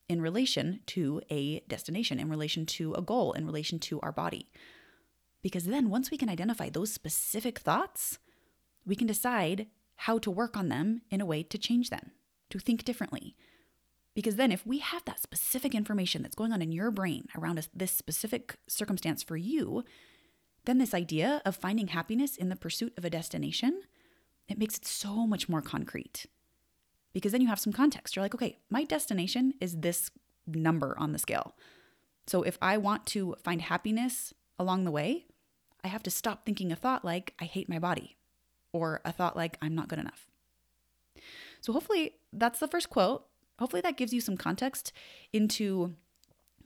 in 0.08 0.22
relation 0.22 0.82
to 0.86 1.20
a 1.32 1.62
destination, 1.62 2.20
in 2.20 2.30
relation 2.30 2.66
to 2.68 2.94
a 2.94 3.02
goal, 3.02 3.34
in 3.34 3.46
relation 3.46 3.80
to 3.80 4.00
our 4.02 4.12
body. 4.12 4.52
Because 5.42 5.66
then, 5.66 5.90
once 5.90 6.12
we 6.12 6.18
can 6.18 6.30
identify 6.30 6.70
those 6.70 6.94
specific 6.94 7.58
thoughts, 7.58 8.20
we 8.86 8.96
can 8.96 9.08
decide 9.08 9.66
how 9.96 10.20
to 10.20 10.30
work 10.30 10.56
on 10.56 10.70
them 10.70 11.02
in 11.10 11.20
a 11.20 11.26
way 11.26 11.42
to 11.42 11.58
change 11.58 11.90
them, 11.90 12.12
to 12.52 12.60
think 12.60 12.86
differently. 12.86 13.36
Because 14.14 14.36
then, 14.36 14.52
if 14.52 14.66
we 14.66 14.78
have 14.78 15.04
that 15.06 15.22
specific 15.22 15.74
information 15.74 16.22
that's 16.22 16.36
going 16.36 16.54
on 16.54 16.62
in 16.62 16.72
your 16.72 16.92
brain 16.92 17.28
around 17.36 17.58
a, 17.58 17.64
this 17.74 17.92
specific 17.92 18.58
circumstance 18.68 19.24
for 19.24 19.38
you, 19.38 19.84
then 20.68 20.78
this 20.78 20.94
idea 20.94 21.42
of 21.46 21.56
finding 21.56 21.88
happiness 21.88 22.36
in 22.36 22.50
the 22.50 22.56
pursuit 22.56 22.94
of 22.98 23.06
a 23.06 23.10
destination, 23.10 23.82
it 24.48 24.60
makes 24.60 24.78
it 24.78 24.86
so 24.86 25.26
much 25.26 25.50
more 25.50 25.62
concrete 25.62 26.28
because 27.14 27.32
then 27.32 27.42
you 27.42 27.48
have 27.48 27.60
some 27.60 27.74
context. 27.74 28.16
You're 28.16 28.24
like, 28.24 28.36
okay, 28.36 28.60
my 28.70 28.84
destination 28.84 29.54
is 29.60 29.78
this 29.78 30.12
number 30.46 30.96
on 31.00 31.14
the 31.14 31.20
scale. 31.20 31.56
So 32.28 32.44
if 32.44 32.58
I 32.62 32.78
want 32.78 33.06
to 33.08 33.36
find 33.44 33.62
happiness 33.62 34.34
along 34.60 34.84
the 34.84 34.92
way, 34.92 35.26
I 35.84 35.88
have 35.88 36.04
to 36.04 36.12
stop 36.12 36.46
thinking 36.46 36.72
a 36.72 36.76
thought 36.76 37.06
like, 37.06 37.34
I 37.40 37.46
hate 37.46 37.70
my 37.70 37.80
body, 37.80 38.18
or 38.74 39.02
a 39.06 39.12
thought 39.12 39.36
like, 39.36 39.58
I'm 39.62 39.74
not 39.74 39.88
good 39.88 40.00
enough. 40.00 40.28
So 41.62 41.74
hopefully 41.74 42.16
that's 42.34 42.60
the 42.60 42.68
first 42.68 42.90
quote. 42.90 43.26
Hopefully 43.58 43.82
that 43.82 43.98
gives 43.98 44.14
you 44.14 44.22
some 44.22 44.38
context 44.38 44.92
into 45.34 45.96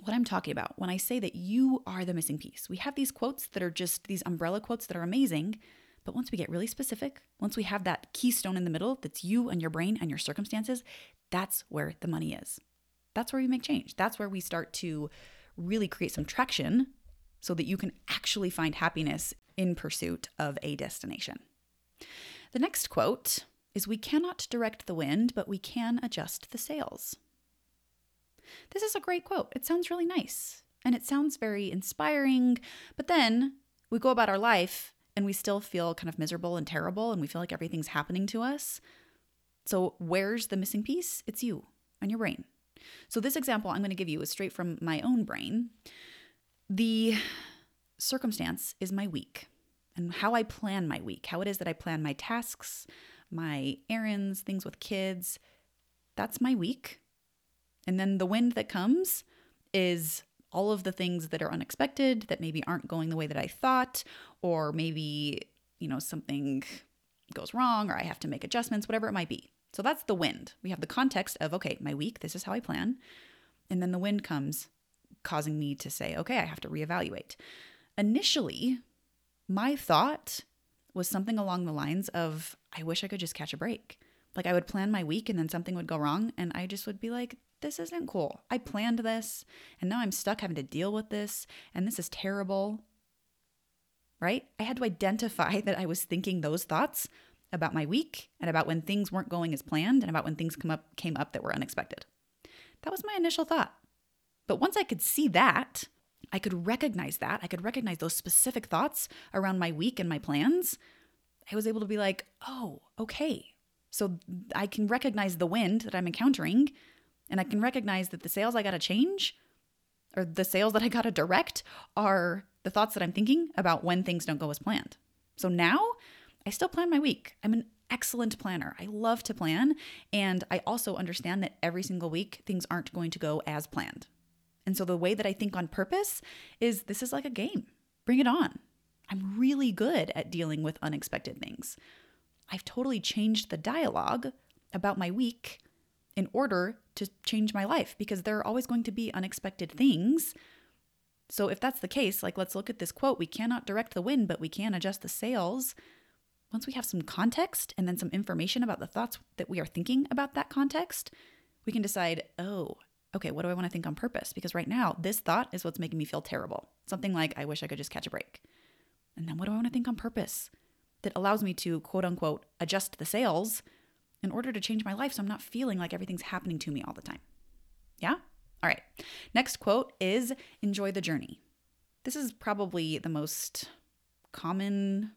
what 0.04 0.14
I'm 0.14 0.26
talking 0.26 0.52
about 0.52 0.74
when 0.78 0.90
I 0.90 0.98
say 0.98 1.20
that 1.20 1.36
you 1.36 1.84
are 1.86 2.04
the 2.04 2.14
missing 2.14 2.38
piece. 2.38 2.68
We 2.70 2.78
have 2.78 2.96
these 2.96 3.12
quotes 3.12 3.48
that 3.48 3.62
are 3.62 3.70
just 3.70 4.08
these 4.08 4.24
umbrella 4.26 4.60
quotes 4.60 4.88
that 4.88 4.98
are 4.98 5.04
amazing, 5.04 5.60
but 6.04 6.16
once 6.16 6.32
we 6.32 6.38
get 6.38 6.50
really 6.50 6.68
specific, 6.68 7.22
once 7.40 7.56
we 7.56 7.64
have 7.64 7.84
that 7.84 8.12
keystone 8.14 8.58
in 8.58 8.64
the 8.64 8.72
middle 8.72 8.98
that's 9.02 9.24
you 9.24 9.50
and 9.50 9.62
your 9.62 9.70
brain 9.70 9.98
and 10.02 10.10
your 10.10 10.18
circumstances, 10.18 10.84
that's 11.30 11.64
where 11.70 11.94
the 12.00 12.08
money 12.08 12.34
is. 12.34 12.60
That's 13.14 13.32
where 13.32 13.42
we 13.42 13.48
make 13.48 13.62
change. 13.62 13.96
That's 13.96 14.18
where 14.18 14.30
we 14.30 14.40
start 14.40 14.74
to 14.74 15.10
really 15.56 15.88
create 15.88 16.14
some 16.14 16.26
traction 16.26 16.88
so 17.40 17.54
that 17.54 17.68
you 17.68 17.78
can 17.78 17.92
actually 18.10 18.50
find 18.50 18.76
happiness 18.76 19.34
in 19.58 19.76
pursuit 19.76 20.30
of 20.40 20.58
a 20.64 20.76
destination. 20.76 21.40
The 22.52 22.60
next 22.60 22.90
quote 22.90 23.46
is 23.76 23.88
We 23.88 23.98
cannot 23.98 24.48
direct 24.50 24.88
the 24.88 24.96
wind, 24.96 25.34
but 25.36 25.48
we 25.48 25.58
can 25.58 26.00
adjust 26.02 26.52
the 26.52 26.58
sails. 26.58 27.16
This 28.72 28.84
is 28.84 28.96
a 28.96 29.00
great 29.00 29.24
quote. 29.24 29.52
It 29.56 29.66
sounds 29.66 29.90
really 29.90 30.06
nice 30.06 30.64
and 30.84 30.96
it 30.96 31.06
sounds 31.06 31.38
very 31.38 31.72
inspiring, 31.72 32.58
but 32.96 33.08
then 33.08 33.54
we 33.90 34.00
go 34.00 34.10
about 34.10 34.30
our 34.30 34.38
life 34.38 34.94
and 35.16 35.26
we 35.26 35.34
still 35.34 35.60
feel 35.60 35.94
kind 35.94 36.10
of 36.10 36.18
miserable 36.18 36.58
and 36.58 36.66
terrible 36.66 37.12
and 37.12 37.22
we 37.22 37.28
feel 37.28 37.42
like 37.42 37.54
everything's 37.54 37.88
happening 37.88 38.26
to 38.28 38.42
us. 38.42 38.82
So, 39.66 39.96
where's 40.00 40.48
the 40.48 40.58
missing 40.58 40.84
piece? 40.84 41.24
It's 41.28 41.44
you 41.44 41.68
and 42.02 42.10
your 42.10 42.18
brain. 42.18 42.46
So, 43.10 43.20
this 43.20 43.36
example 43.36 43.70
I'm 43.70 43.80
going 43.80 43.90
to 43.90 43.96
give 43.96 44.10
you 44.10 44.22
is 44.22 44.30
straight 44.30 44.54
from 44.54 44.78
my 44.82 45.02
own 45.02 45.24
brain. 45.24 45.70
The 46.70 47.18
circumstance 48.00 48.76
is 48.80 48.92
my 48.92 49.08
week 49.08 49.50
and 49.96 50.14
how 50.14 50.34
I 50.34 50.44
plan 50.44 50.88
my 50.88 51.02
week, 51.02 51.26
how 51.28 51.42
it 51.42 51.48
is 51.48 51.58
that 51.58 51.68
I 51.68 51.74
plan 51.74 52.02
my 52.02 52.14
tasks, 52.14 52.88
my 53.30 53.78
errands, 53.90 54.42
things 54.42 54.66
with 54.66 54.80
kids. 54.80 55.38
That's 56.16 56.42
my 56.42 56.56
week. 56.56 57.01
And 57.88 58.00
then 58.00 58.18
the 58.18 58.26
wind 58.26 58.54
that 58.54 58.70
comes 58.70 59.24
is 59.74 60.24
all 60.52 60.72
of 60.72 60.84
the 60.84 60.92
things 60.92 61.30
that 61.30 61.42
are 61.42 61.52
unexpected 61.52 62.24
that 62.24 62.42
maybe 62.42 62.64
aren't 62.66 62.88
going 62.88 63.10
the 63.10 63.16
way 63.16 63.28
that 63.28 63.38
I 63.38 63.48
thought, 63.48 64.04
or 64.42 64.72
maybe, 64.72 65.42
you 65.80 65.88
know, 65.88 66.00
something 66.00 66.64
goes 67.34 67.54
wrong 67.54 67.90
or 67.90 67.96
I 67.96 68.04
have 68.04 68.20
to 68.20 68.28
make 68.28 68.44
adjustments, 68.44 68.88
whatever 68.88 69.08
it 69.08 69.14
might 69.14 69.30
be. 69.30 69.52
So 69.74 69.82
that's 69.82 70.04
the 70.04 70.14
wind. 70.14 70.54
We 70.62 70.70
have 70.72 70.82
the 70.82 70.88
context 70.88 71.38
of, 71.40 71.54
okay, 71.54 71.78
my 71.80 71.94
week, 71.94 72.20
this 72.20 72.36
is 72.36 72.44
how 72.44 72.52
I 72.52 72.60
plan. 72.60 72.98
And 73.70 73.82
then 73.82 73.94
the 73.94 74.00
wind 74.00 74.24
comes, 74.24 74.68
causing 75.24 75.58
me 75.58 75.76
to 75.76 75.90
say, 75.90 76.16
okay, 76.18 76.40
I 76.40 76.46
have 76.46 76.60
to 76.62 76.70
reevaluate. 76.70 77.38
Initially, 77.98 78.80
my 79.48 79.78
thought 79.78 80.42
was 80.94 81.08
something 81.08 81.40
along 81.40 81.66
the 81.66 81.72
lines 81.72 82.10
of, 82.10 82.58
I 82.78 82.84
wish 82.84 83.04
I 83.04 83.08
could 83.08 83.22
just 83.22 83.36
catch 83.36 83.54
a 83.54 83.58
break. 83.58 83.98
Like 84.36 84.46
I 84.46 84.52
would 84.52 84.68
plan 84.68 84.92
my 84.92 85.06
week 85.06 85.30
and 85.30 85.40
then 85.40 85.48
something 85.48 85.76
would 85.76 85.88
go 85.88 85.98
wrong, 85.98 86.34
and 86.38 86.52
I 86.54 86.68
just 86.68 86.86
would 86.86 87.00
be 87.00 87.10
like, 87.10 87.38
this 87.62 87.80
isn't 87.80 88.08
cool. 88.08 88.42
I 88.50 88.58
planned 88.58 89.00
this 89.00 89.46
and 89.80 89.90
now 89.90 90.00
I'm 90.00 90.12
stuck 90.12 90.42
having 90.42 90.56
to 90.56 90.64
deal 90.64 90.92
with 90.92 91.10
this 91.10 91.48
and 91.74 91.88
this 91.88 92.00
is 92.00 92.10
terrible. 92.10 92.82
Right? 94.20 94.46
I 94.60 94.64
had 94.64 94.78
to 94.78 94.84
identify 94.84 95.62
that 95.66 95.80
I 95.80 95.86
was 95.86 96.04
thinking 96.04 96.42
those 96.42 96.64
thoughts 96.64 97.08
about 97.54 97.74
my 97.74 97.86
week 97.86 98.30
and 98.40 98.50
about 98.50 98.68
when 98.68 98.82
things 98.82 99.12
weren't 99.12 99.30
going 99.30 99.54
as 99.54 99.62
planned 99.62 100.04
and 100.04 100.10
about 100.10 100.24
when 100.24 100.36
things 100.36 100.56
come 100.56 100.72
up 100.72 100.96
came 100.96 101.18
up 101.18 101.34
that 101.34 101.44
were 101.44 101.54
unexpected. 101.54 102.06
That 102.84 102.92
was 102.92 103.04
my 103.04 103.14
initial 103.18 103.46
thought. 103.46 103.74
But 104.48 104.60
once 104.60 104.78
I 104.78 104.84
could 104.84 105.02
see 105.02 105.28
that, 105.30 105.84
I 106.32 106.40
could 106.40 106.66
recognize 106.66 107.18
that. 107.18 107.42
I 107.44 107.48
could 107.48 107.64
recognize 107.64 107.98
those 107.98 108.16
specific 108.16 108.68
thoughts 108.68 109.08
around 109.34 109.60
my 109.60 109.72
week 109.72 110.00
and 110.00 110.08
my 110.08 110.18
plans. 110.18 110.78
I 111.52 111.56
was 111.56 111.68
able 111.68 111.82
to 111.82 111.86
be 111.86 111.98
like, 111.98 112.26
"Oh, 112.48 112.82
okay. 112.98 113.54
So 113.90 114.20
I 114.56 114.68
can 114.68 114.88
recognize 114.88 115.38
the 115.38 115.46
wind 115.46 115.82
that 115.82 115.96
I'm 115.96 116.08
encountering 116.08 116.72
and 117.32 117.40
I 117.40 117.46
can 117.46 117.62
recognize 117.62 118.10
that 118.10 118.22
the 118.22 118.30
sails 118.30 118.56
I 118.56 118.62
got 118.62 118.72
to 118.72 118.80
change 118.80 119.36
or 120.16 120.26
the 120.26 120.44
sails 120.44 120.74
that 120.74 120.84
I 120.84 120.90
got 120.90 121.04
to 121.04 121.12
direct 121.12 121.64
are 121.96 122.46
the 122.64 122.70
thoughts 122.70 122.94
that 122.94 123.02
I'm 123.02 123.14
thinking 123.14 123.50
about 123.58 123.84
when 123.84 124.04
things 124.04 124.26
don't 124.26 124.40
go 124.40 124.52
as 124.52 124.60
planned. 124.60 124.98
So 125.38 125.48
now 125.50 125.80
I 126.46 126.50
still 126.50 126.68
plan 126.68 126.90
my 126.90 127.00
week. 127.00 127.38
I'm 127.44 127.54
an 127.54 127.66
excellent 127.90 128.38
planner. 128.38 128.76
I 128.80 128.88
love 128.90 129.24
to 129.24 129.34
plan. 129.34 129.76
And 130.12 130.44
I 130.52 130.62
also 130.68 130.96
understand 130.96 131.42
that 131.42 131.58
every 131.64 131.82
single 131.82 132.10
week 132.10 132.42
things 132.46 132.66
aren't 132.70 132.94
going 132.94 133.12
to 133.12 133.20
go 133.20 133.42
as 133.48 133.66
planned. 133.66 134.08
And 134.66 134.78
so 134.78 134.86
the 134.86 134.98
way 134.98 135.14
that 135.14 135.26
I 135.26 135.34
think 135.34 135.56
on 135.56 135.68
purpose 135.68 136.22
is 136.60 136.84
this 136.84 137.02
is 137.02 137.14
like 137.14 137.26
a 137.26 137.30
game. 137.30 137.68
Bring 138.06 138.20
it 138.20 138.28
on. 138.28 138.60
I'm 139.10 139.40
really 139.40 139.72
good 139.72 140.12
at 140.16 140.32
dealing 140.32 140.62
with 140.62 140.78
unexpected 140.82 141.42
things. 141.42 141.78
I've 142.50 142.66
totally 142.66 143.00
changed 143.00 143.50
the 143.50 143.58
dialogue 143.58 144.28
about 144.74 144.98
my 144.98 145.10
week 145.10 145.60
in 146.22 146.30
order 146.34 146.78
to 146.94 147.10
change 147.24 147.52
my 147.52 147.66
life 147.66 147.96
because 147.98 148.22
there 148.22 148.38
are 148.38 148.46
always 148.46 148.68
going 148.68 148.84
to 148.84 148.92
be 148.92 149.12
unexpected 149.12 149.72
things. 149.72 150.36
So, 151.30 151.48
if 151.48 151.60
that's 151.60 151.80
the 151.80 151.88
case, 151.88 152.22
like 152.22 152.38
let's 152.38 152.54
look 152.54 152.70
at 152.70 152.78
this 152.78 152.92
quote 152.92 153.18
we 153.18 153.26
cannot 153.26 153.66
direct 153.66 153.96
the 153.96 154.04
wind, 154.04 154.28
but 154.28 154.40
we 154.40 154.48
can 154.48 154.76
adjust 154.76 155.02
the 155.02 155.10
sails. 155.10 155.74
Once 156.54 156.68
we 156.68 156.74
have 156.74 156.86
some 156.86 157.02
context 157.02 157.74
and 157.76 157.88
then 157.88 157.98
some 157.98 158.10
information 158.10 158.62
about 158.62 158.80
the 158.80 158.86
thoughts 158.86 159.18
that 159.38 159.50
we 159.50 159.60
are 159.60 159.66
thinking 159.66 160.06
about 160.12 160.36
that 160.36 160.50
context, 160.50 161.10
we 161.66 161.74
can 161.74 161.82
decide, 161.82 162.22
oh, 162.38 162.76
okay, 163.16 163.32
what 163.32 163.42
do 163.42 163.50
I 163.50 163.56
want 163.56 163.66
to 163.66 163.72
think 163.72 163.88
on 163.88 163.96
purpose? 163.96 164.32
Because 164.32 164.54
right 164.54 164.68
now, 164.68 164.96
this 165.00 165.22
thought 165.22 165.50
is 165.54 165.64
what's 165.64 165.80
making 165.80 165.98
me 165.98 166.06
feel 166.06 166.22
terrible. 166.22 166.70
Something 166.86 167.14
like, 167.14 167.34
I 167.36 167.46
wish 167.46 167.64
I 167.64 167.68
could 167.68 167.80
just 167.80 167.90
catch 167.90 168.06
a 168.06 168.12
break. 168.12 168.42
And 169.18 169.28
then 169.28 169.38
what 169.38 169.46
do 169.46 169.54
I 169.54 169.56
want 169.56 169.66
to 169.66 169.74
think 169.74 169.88
on 169.88 169.96
purpose 169.96 170.52
that 171.02 171.14
allows 171.16 171.42
me 171.42 171.56
to 171.56 171.80
quote 171.80 172.06
unquote 172.06 172.46
adjust 172.60 173.00
the 173.00 173.06
sails 173.06 173.64
in 174.24 174.32
order 174.32 174.52
to 174.52 174.60
change 174.60 174.86
my 174.86 174.94
life 174.94 175.14
so 175.14 175.22
I'm 175.22 175.28
not 175.28 175.42
feeling 175.42 175.78
like 175.78 175.94
everything's 175.94 176.22
happening 176.24 176.60
to 176.60 176.72
me 176.72 176.84
all 176.86 176.94
the 176.94 177.02
time. 177.02 177.20
Yeah? 178.00 178.16
All 178.64 178.68
right. 178.68 178.82
Next 179.34 179.58
quote 179.58 179.94
is 180.00 180.34
enjoy 180.62 180.92
the 180.92 181.02
journey. 181.02 181.40
This 182.04 182.16
is 182.16 182.32
probably 182.32 182.98
the 182.98 183.10
most 183.10 183.70
common, 184.32 185.12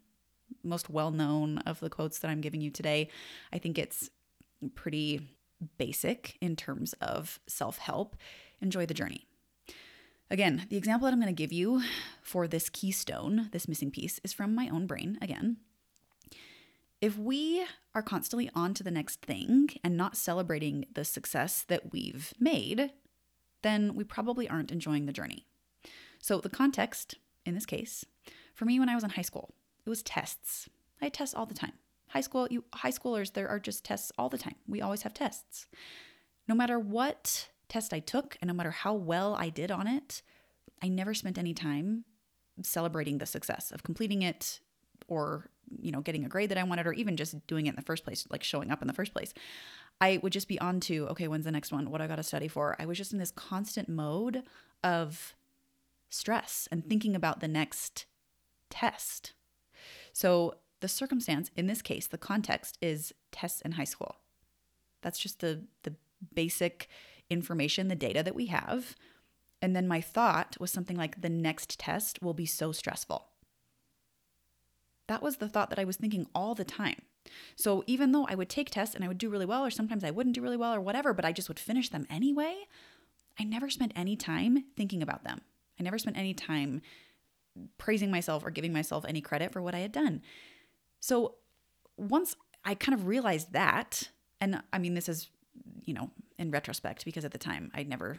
most 0.63 0.91
well 0.91 1.11
known 1.11 1.59
of 1.59 1.81
the 1.81 1.91
quotes 1.91 2.19
that 2.19 2.29
I'm 2.29 2.41
giving 2.41 2.61
you 2.61 2.71
today. 2.71 3.09
I 3.53 3.59
think 3.59 3.79
it's 3.79 4.11
pretty 4.75 5.29
basic 5.79 6.37
in 6.41 6.57
terms 6.57 6.95
of 6.95 7.39
self 7.47 7.79
help. 7.79 8.17
Enjoy 8.61 8.87
the 8.87 8.95
journey. 8.95 9.27
Again, 10.31 10.67
the 10.71 10.77
example 10.77 11.07
that 11.07 11.13
I'm 11.13 11.21
going 11.21 11.35
to 11.35 11.43
give 11.43 11.53
you 11.53 11.83
for 12.23 12.49
this 12.49 12.71
keystone, 12.71 13.51
this 13.53 13.69
missing 13.69 13.91
piece, 13.91 14.21
is 14.25 14.33
from 14.33 14.55
my 14.55 14.69
own 14.69 14.87
brain 14.87 15.19
again. 15.21 15.59
If 17.05 17.19
we 17.19 17.63
are 17.95 18.01
constantly 18.01 18.49
on 18.55 18.73
to 18.73 18.83
the 18.83 18.91
next 18.91 19.21
thing 19.21 19.69
and 19.85 19.95
not 19.95 20.17
celebrating 20.17 20.87
the 20.95 21.05
success 21.05 21.63
that 21.69 21.93
we've 21.93 22.33
made, 22.41 22.93
then 23.61 23.95
we 23.95 24.05
probably 24.05 24.49
aren't 24.49 24.73
enjoying 24.73 25.05
the 25.05 25.13
journey. 25.13 25.45
So, 26.19 26.41
the 26.41 26.49
context 26.49 27.17
in 27.45 27.53
this 27.53 27.67
case, 27.67 28.07
for 28.55 28.65
me 28.65 28.81
when 28.81 28.89
I 28.89 28.95
was 28.95 29.05
in 29.05 29.11
high 29.11 29.21
school, 29.21 29.53
it 29.85 29.91
was 29.91 30.03
tests. 30.03 30.71
I 31.03 31.05
had 31.05 31.13
tests 31.13 31.35
all 31.35 31.45
the 31.45 31.53
time. 31.53 31.75
High 32.09 32.23
school, 32.23 32.49
you 32.51 32.65
high 32.73 32.91
schoolers, 32.91 33.35
there 33.35 33.51
are 33.51 33.61
just 33.61 33.85
tests 33.85 34.11
all 34.17 34.31
the 34.31 34.39
time. 34.39 34.55
We 34.67 34.81
always 34.81 35.03
have 35.03 35.13
tests. 35.13 35.67
No 36.49 36.55
matter 36.55 36.79
what 36.79 37.51
test 37.69 37.93
I 37.93 37.99
took 38.01 38.39
and 38.41 38.49
no 38.49 38.55
matter 38.55 38.71
how 38.71 38.95
well 38.95 39.35
I 39.35 39.51
did 39.51 39.71
on 39.71 39.87
it, 39.87 40.23
I 40.83 40.89
never 40.89 41.13
spent 41.13 41.37
any 41.37 41.53
time 41.53 42.07
celebrating 42.63 43.19
the 43.19 43.27
success 43.27 43.73
of 43.73 43.83
completing 43.83 44.23
it 44.23 44.61
or 45.07 45.51
you 45.81 45.93
know, 45.93 46.01
getting 46.01 46.25
a 46.25 46.29
grade 46.29 46.51
that 46.51 46.59
I 46.59 46.65
wanted, 46.65 46.87
or 46.87 46.93
even 46.93 47.17
just 47.17 47.47
doing 47.47 47.67
it 47.67 47.71
in 47.71 47.77
the 47.77 47.83
first 47.83 48.05
place, 48.05 48.27
like 48.31 48.43
showing 48.43 48.71
up 48.71 48.83
in 48.83 48.89
the 48.89 48.95
first 48.95 49.13
place. 49.13 49.33
I 50.01 50.19
would 50.23 50.33
just 50.33 50.49
be 50.49 50.59
on 50.61 50.81
to, 50.81 51.07
okay, 51.09 51.29
when's 51.29 51.45
the 51.45 51.53
next 51.53 51.73
one? 51.73 51.91
What 51.91 52.01
I 52.01 52.07
got 52.07 52.17
to 52.17 52.23
study 52.23 52.49
for? 52.49 52.77
I 52.79 52.87
was 52.87 52.99
just 52.99 53.13
in 53.13 53.19
this 53.19 53.31
constant 53.31 53.89
mode 53.89 54.43
of 54.83 55.35
stress 56.09 56.69
and 56.71 56.87
thinking 56.87 57.15
about 57.15 57.41
the 57.41 57.49
next 57.49 58.07
test. 58.71 59.35
So, 60.13 60.57
the 60.81 60.89
circumstance 60.89 61.51
in 61.57 61.67
this 61.67 61.81
case, 61.81 62.07
the 62.07 62.19
context 62.19 62.77
is 62.83 63.15
tests 63.33 63.63
in 63.63 63.73
high 63.73 63.85
school. 63.85 64.17
That's 65.01 65.19
just 65.19 65.41
the 65.41 65.63
the 65.85 65.95
basic 66.35 66.89
information, 67.31 67.89
the 67.89 67.95
data 67.95 68.23
that 68.23 68.35
we 68.35 68.47
have. 68.47 68.95
And 69.63 69.75
then 69.75 69.89
my 69.89 70.01
thought 70.01 70.57
was 70.61 70.71
something 70.71 70.97
like 70.97 71.23
the 71.23 71.31
next 71.31 71.79
test 71.79 72.23
will 72.23 72.35
be 72.35 72.47
so 72.47 72.73
stressful. 72.73 73.27
That 75.07 75.23
was 75.23 75.37
the 75.37 75.49
thought 75.49 75.71
that 75.71 75.79
I 75.79 75.85
was 75.85 75.97
thinking 75.97 76.27
all 76.35 76.55
the 76.55 76.65
time. 76.65 77.03
So 77.57 77.85
even 77.87 78.13
though 78.13 78.27
I 78.29 78.35
would 78.35 78.49
take 78.49 78.71
tests 78.71 78.95
and 78.95 79.05
I 79.05 79.09
would 79.09 79.19
do 79.19 79.31
really 79.31 79.47
well, 79.47 79.65
or 79.65 79.71
sometimes 79.71 80.05
I 80.05 80.11
wouldn't 80.11 80.35
do 80.35 80.43
really 80.43 80.57
well, 80.57 80.75
or 80.75 80.81
whatever, 80.81 81.13
but 81.13 81.25
I 81.25 81.33
just 81.33 81.49
would 81.49 81.59
finish 81.59 81.89
them 81.89 82.07
anyway, 82.11 82.55
I 83.39 83.45
never 83.45 83.69
spent 83.69 83.93
any 83.97 84.17
time 84.17 84.65
thinking 84.77 85.03
about 85.03 85.25
them. 85.25 85.41
I 85.79 85.83
never 85.83 85.99
spent 85.99 86.17
any 86.17 86.35
time 86.35 86.83
praising 87.79 88.11
myself 88.11 88.45
or 88.45 88.51
giving 88.51 88.73
myself 88.73 89.05
any 89.07 89.21
credit 89.21 89.53
for 89.53 89.63
what 89.63 89.75
I 89.75 89.81
had 89.81 89.93
done. 89.93 90.23
So 91.01 91.37
once 91.97 92.37
I 92.65 92.75
kind 92.75 92.99
of 92.99 93.07
realized 93.07 93.53
that, 93.53 94.11
and 94.41 94.63
I 94.73 94.79
mean, 94.79 94.95
this 94.95 95.09
is, 95.09 95.29
you 95.85 95.95
know, 95.95 96.11
in 96.39 96.51
retrospect, 96.51 97.05
because 97.05 97.25
at 97.25 97.33
the 97.33 97.39
time 97.39 97.71
I 97.75 97.83
never 97.83 98.19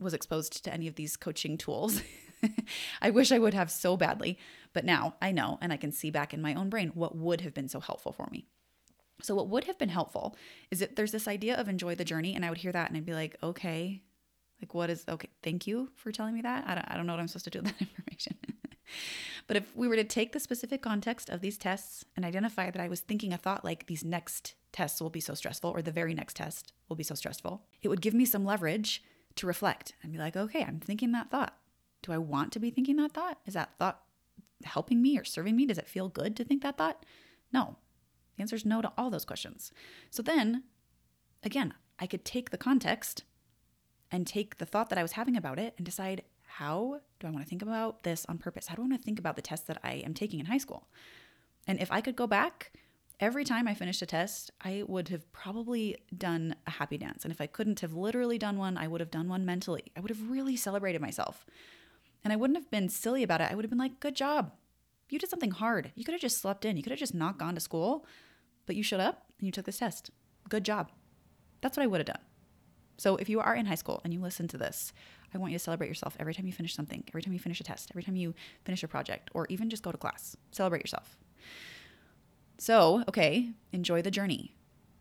was 0.00 0.14
exposed 0.14 0.64
to 0.64 0.72
any 0.72 0.88
of 0.88 0.96
these 0.96 1.16
coaching 1.16 1.56
tools. 1.56 2.02
I 3.02 3.10
wish 3.10 3.32
I 3.32 3.38
would 3.38 3.54
have 3.54 3.70
so 3.70 3.96
badly, 3.96 4.38
but 4.72 4.84
now 4.84 5.14
I 5.20 5.32
know 5.32 5.58
and 5.60 5.72
I 5.72 5.76
can 5.76 5.92
see 5.92 6.10
back 6.10 6.34
in 6.34 6.42
my 6.42 6.54
own 6.54 6.68
brain 6.68 6.92
what 6.94 7.16
would 7.16 7.40
have 7.42 7.54
been 7.54 7.68
so 7.68 7.80
helpful 7.80 8.12
for 8.12 8.28
me. 8.30 8.46
So, 9.22 9.34
what 9.34 9.48
would 9.48 9.64
have 9.64 9.78
been 9.78 9.88
helpful 9.88 10.36
is 10.70 10.80
that 10.80 10.96
there's 10.96 11.12
this 11.12 11.28
idea 11.28 11.56
of 11.56 11.68
enjoy 11.68 11.94
the 11.94 12.04
journey, 12.04 12.34
and 12.34 12.44
I 12.44 12.48
would 12.48 12.58
hear 12.58 12.72
that 12.72 12.88
and 12.88 12.96
I'd 12.96 13.06
be 13.06 13.14
like, 13.14 13.36
okay, 13.42 14.02
like 14.60 14.74
what 14.74 14.90
is 14.90 15.04
okay? 15.08 15.28
Thank 15.42 15.66
you 15.66 15.90
for 15.96 16.12
telling 16.12 16.34
me 16.34 16.42
that. 16.42 16.64
I 16.66 16.74
don't, 16.74 16.90
I 16.90 16.96
don't 16.96 17.06
know 17.06 17.12
what 17.12 17.20
I'm 17.20 17.28
supposed 17.28 17.44
to 17.44 17.50
do 17.50 17.60
with 17.60 17.78
that 17.78 17.80
information. 17.88 18.36
but 19.46 19.56
if 19.56 19.74
we 19.76 19.88
were 19.88 19.96
to 19.96 20.04
take 20.04 20.32
the 20.32 20.40
specific 20.40 20.82
context 20.82 21.28
of 21.28 21.40
these 21.40 21.58
tests 21.58 22.04
and 22.16 22.24
identify 22.24 22.70
that 22.70 22.80
I 22.80 22.88
was 22.88 23.00
thinking 23.00 23.32
a 23.32 23.38
thought 23.38 23.64
like 23.64 23.86
these 23.86 24.04
next 24.04 24.54
tests 24.72 25.00
will 25.00 25.10
be 25.10 25.20
so 25.20 25.34
stressful, 25.34 25.70
or 25.70 25.82
the 25.82 25.92
very 25.92 26.14
next 26.14 26.36
test 26.36 26.72
will 26.88 26.96
be 26.96 27.02
so 27.02 27.14
stressful, 27.14 27.62
it 27.82 27.88
would 27.88 28.00
give 28.00 28.14
me 28.14 28.24
some 28.24 28.44
leverage 28.44 29.02
to 29.36 29.46
reflect 29.46 29.94
and 30.02 30.12
be 30.12 30.18
like, 30.18 30.36
okay, 30.36 30.64
I'm 30.64 30.80
thinking 30.80 31.12
that 31.12 31.30
thought. 31.30 31.56
Do 32.02 32.12
I 32.12 32.18
want 32.18 32.52
to 32.52 32.60
be 32.60 32.70
thinking 32.70 32.96
that 32.96 33.12
thought? 33.12 33.38
Is 33.46 33.54
that 33.54 33.78
thought 33.78 34.02
helping 34.64 35.00
me 35.02 35.18
or 35.18 35.24
serving 35.24 35.56
me? 35.56 35.66
Does 35.66 35.78
it 35.78 35.88
feel 35.88 36.08
good 36.08 36.36
to 36.36 36.44
think 36.44 36.62
that 36.62 36.76
thought? 36.76 37.04
No. 37.52 37.76
The 38.36 38.42
answer 38.42 38.56
is 38.56 38.64
no 38.64 38.82
to 38.82 38.92
all 38.96 39.10
those 39.10 39.24
questions. 39.24 39.72
So 40.10 40.22
then, 40.22 40.64
again, 41.42 41.74
I 41.98 42.06
could 42.06 42.24
take 42.24 42.50
the 42.50 42.58
context 42.58 43.24
and 44.10 44.26
take 44.26 44.58
the 44.58 44.66
thought 44.66 44.88
that 44.90 44.98
I 44.98 45.02
was 45.02 45.12
having 45.12 45.36
about 45.36 45.58
it 45.58 45.74
and 45.76 45.84
decide 45.84 46.22
how 46.44 47.00
do 47.18 47.26
I 47.26 47.30
want 47.30 47.44
to 47.44 47.48
think 47.48 47.62
about 47.62 48.02
this 48.02 48.26
on 48.28 48.38
purpose? 48.38 48.66
How 48.66 48.74
do 48.74 48.82
I 48.82 48.86
want 48.86 49.00
to 49.00 49.04
think 49.04 49.18
about 49.18 49.36
the 49.36 49.42
test 49.42 49.66
that 49.68 49.78
I 49.82 49.94
am 50.04 50.12
taking 50.12 50.38
in 50.38 50.46
high 50.46 50.58
school? 50.58 50.88
And 51.66 51.80
if 51.80 51.90
I 51.90 52.00
could 52.00 52.16
go 52.16 52.26
back, 52.26 52.72
every 53.20 53.44
time 53.44 53.66
I 53.68 53.74
finished 53.74 54.02
a 54.02 54.06
test, 54.06 54.50
I 54.60 54.82
would 54.86 55.08
have 55.08 55.30
probably 55.32 55.96
done 56.16 56.56
a 56.66 56.72
happy 56.72 56.98
dance. 56.98 57.24
And 57.24 57.32
if 57.32 57.40
I 57.40 57.46
couldn't 57.46 57.80
have 57.80 57.94
literally 57.94 58.36
done 58.36 58.58
one, 58.58 58.76
I 58.76 58.88
would 58.88 59.00
have 59.00 59.10
done 59.10 59.28
one 59.28 59.46
mentally. 59.46 59.84
I 59.96 60.00
would 60.00 60.10
have 60.10 60.30
really 60.30 60.56
celebrated 60.56 61.00
myself. 61.00 61.46
And 62.24 62.32
I 62.32 62.36
wouldn't 62.36 62.56
have 62.56 62.70
been 62.70 62.88
silly 62.88 63.22
about 63.22 63.40
it. 63.40 63.50
I 63.50 63.54
would 63.54 63.64
have 63.64 63.70
been 63.70 63.78
like, 63.78 64.00
good 64.00 64.14
job. 64.14 64.52
You 65.10 65.18
did 65.18 65.28
something 65.28 65.50
hard. 65.50 65.92
You 65.94 66.04
could 66.04 66.12
have 66.12 66.20
just 66.20 66.40
slept 66.40 66.64
in. 66.64 66.76
You 66.76 66.82
could 66.82 66.92
have 66.92 66.98
just 66.98 67.14
not 67.14 67.38
gone 67.38 67.54
to 67.54 67.60
school, 67.60 68.06
but 68.66 68.76
you 68.76 68.82
showed 68.82 69.00
up 69.00 69.26
and 69.38 69.46
you 69.46 69.52
took 69.52 69.66
this 69.66 69.78
test. 69.78 70.10
Good 70.48 70.64
job. 70.64 70.90
That's 71.60 71.76
what 71.76 71.84
I 71.84 71.86
would 71.86 72.00
have 72.00 72.06
done. 72.06 72.22
So 72.96 73.16
if 73.16 73.28
you 73.28 73.40
are 73.40 73.54
in 73.54 73.66
high 73.66 73.74
school 73.74 74.00
and 74.04 74.12
you 74.12 74.20
listen 74.20 74.48
to 74.48 74.58
this, 74.58 74.92
I 75.34 75.38
want 75.38 75.52
you 75.52 75.58
to 75.58 75.64
celebrate 75.64 75.88
yourself 75.88 76.16
every 76.20 76.34
time 76.34 76.46
you 76.46 76.52
finish 76.52 76.74
something, 76.74 77.04
every 77.08 77.22
time 77.22 77.32
you 77.32 77.38
finish 77.38 77.60
a 77.60 77.64
test, 77.64 77.90
every 77.90 78.02
time 78.02 78.16
you 78.16 78.34
finish 78.64 78.82
a 78.82 78.88
project, 78.88 79.30
or 79.34 79.46
even 79.48 79.70
just 79.70 79.82
go 79.82 79.90
to 79.90 79.98
class. 79.98 80.36
Celebrate 80.50 80.82
yourself. 80.82 81.16
So, 82.58 83.02
okay, 83.08 83.50
enjoy 83.72 84.02
the 84.02 84.10
journey. 84.10 84.54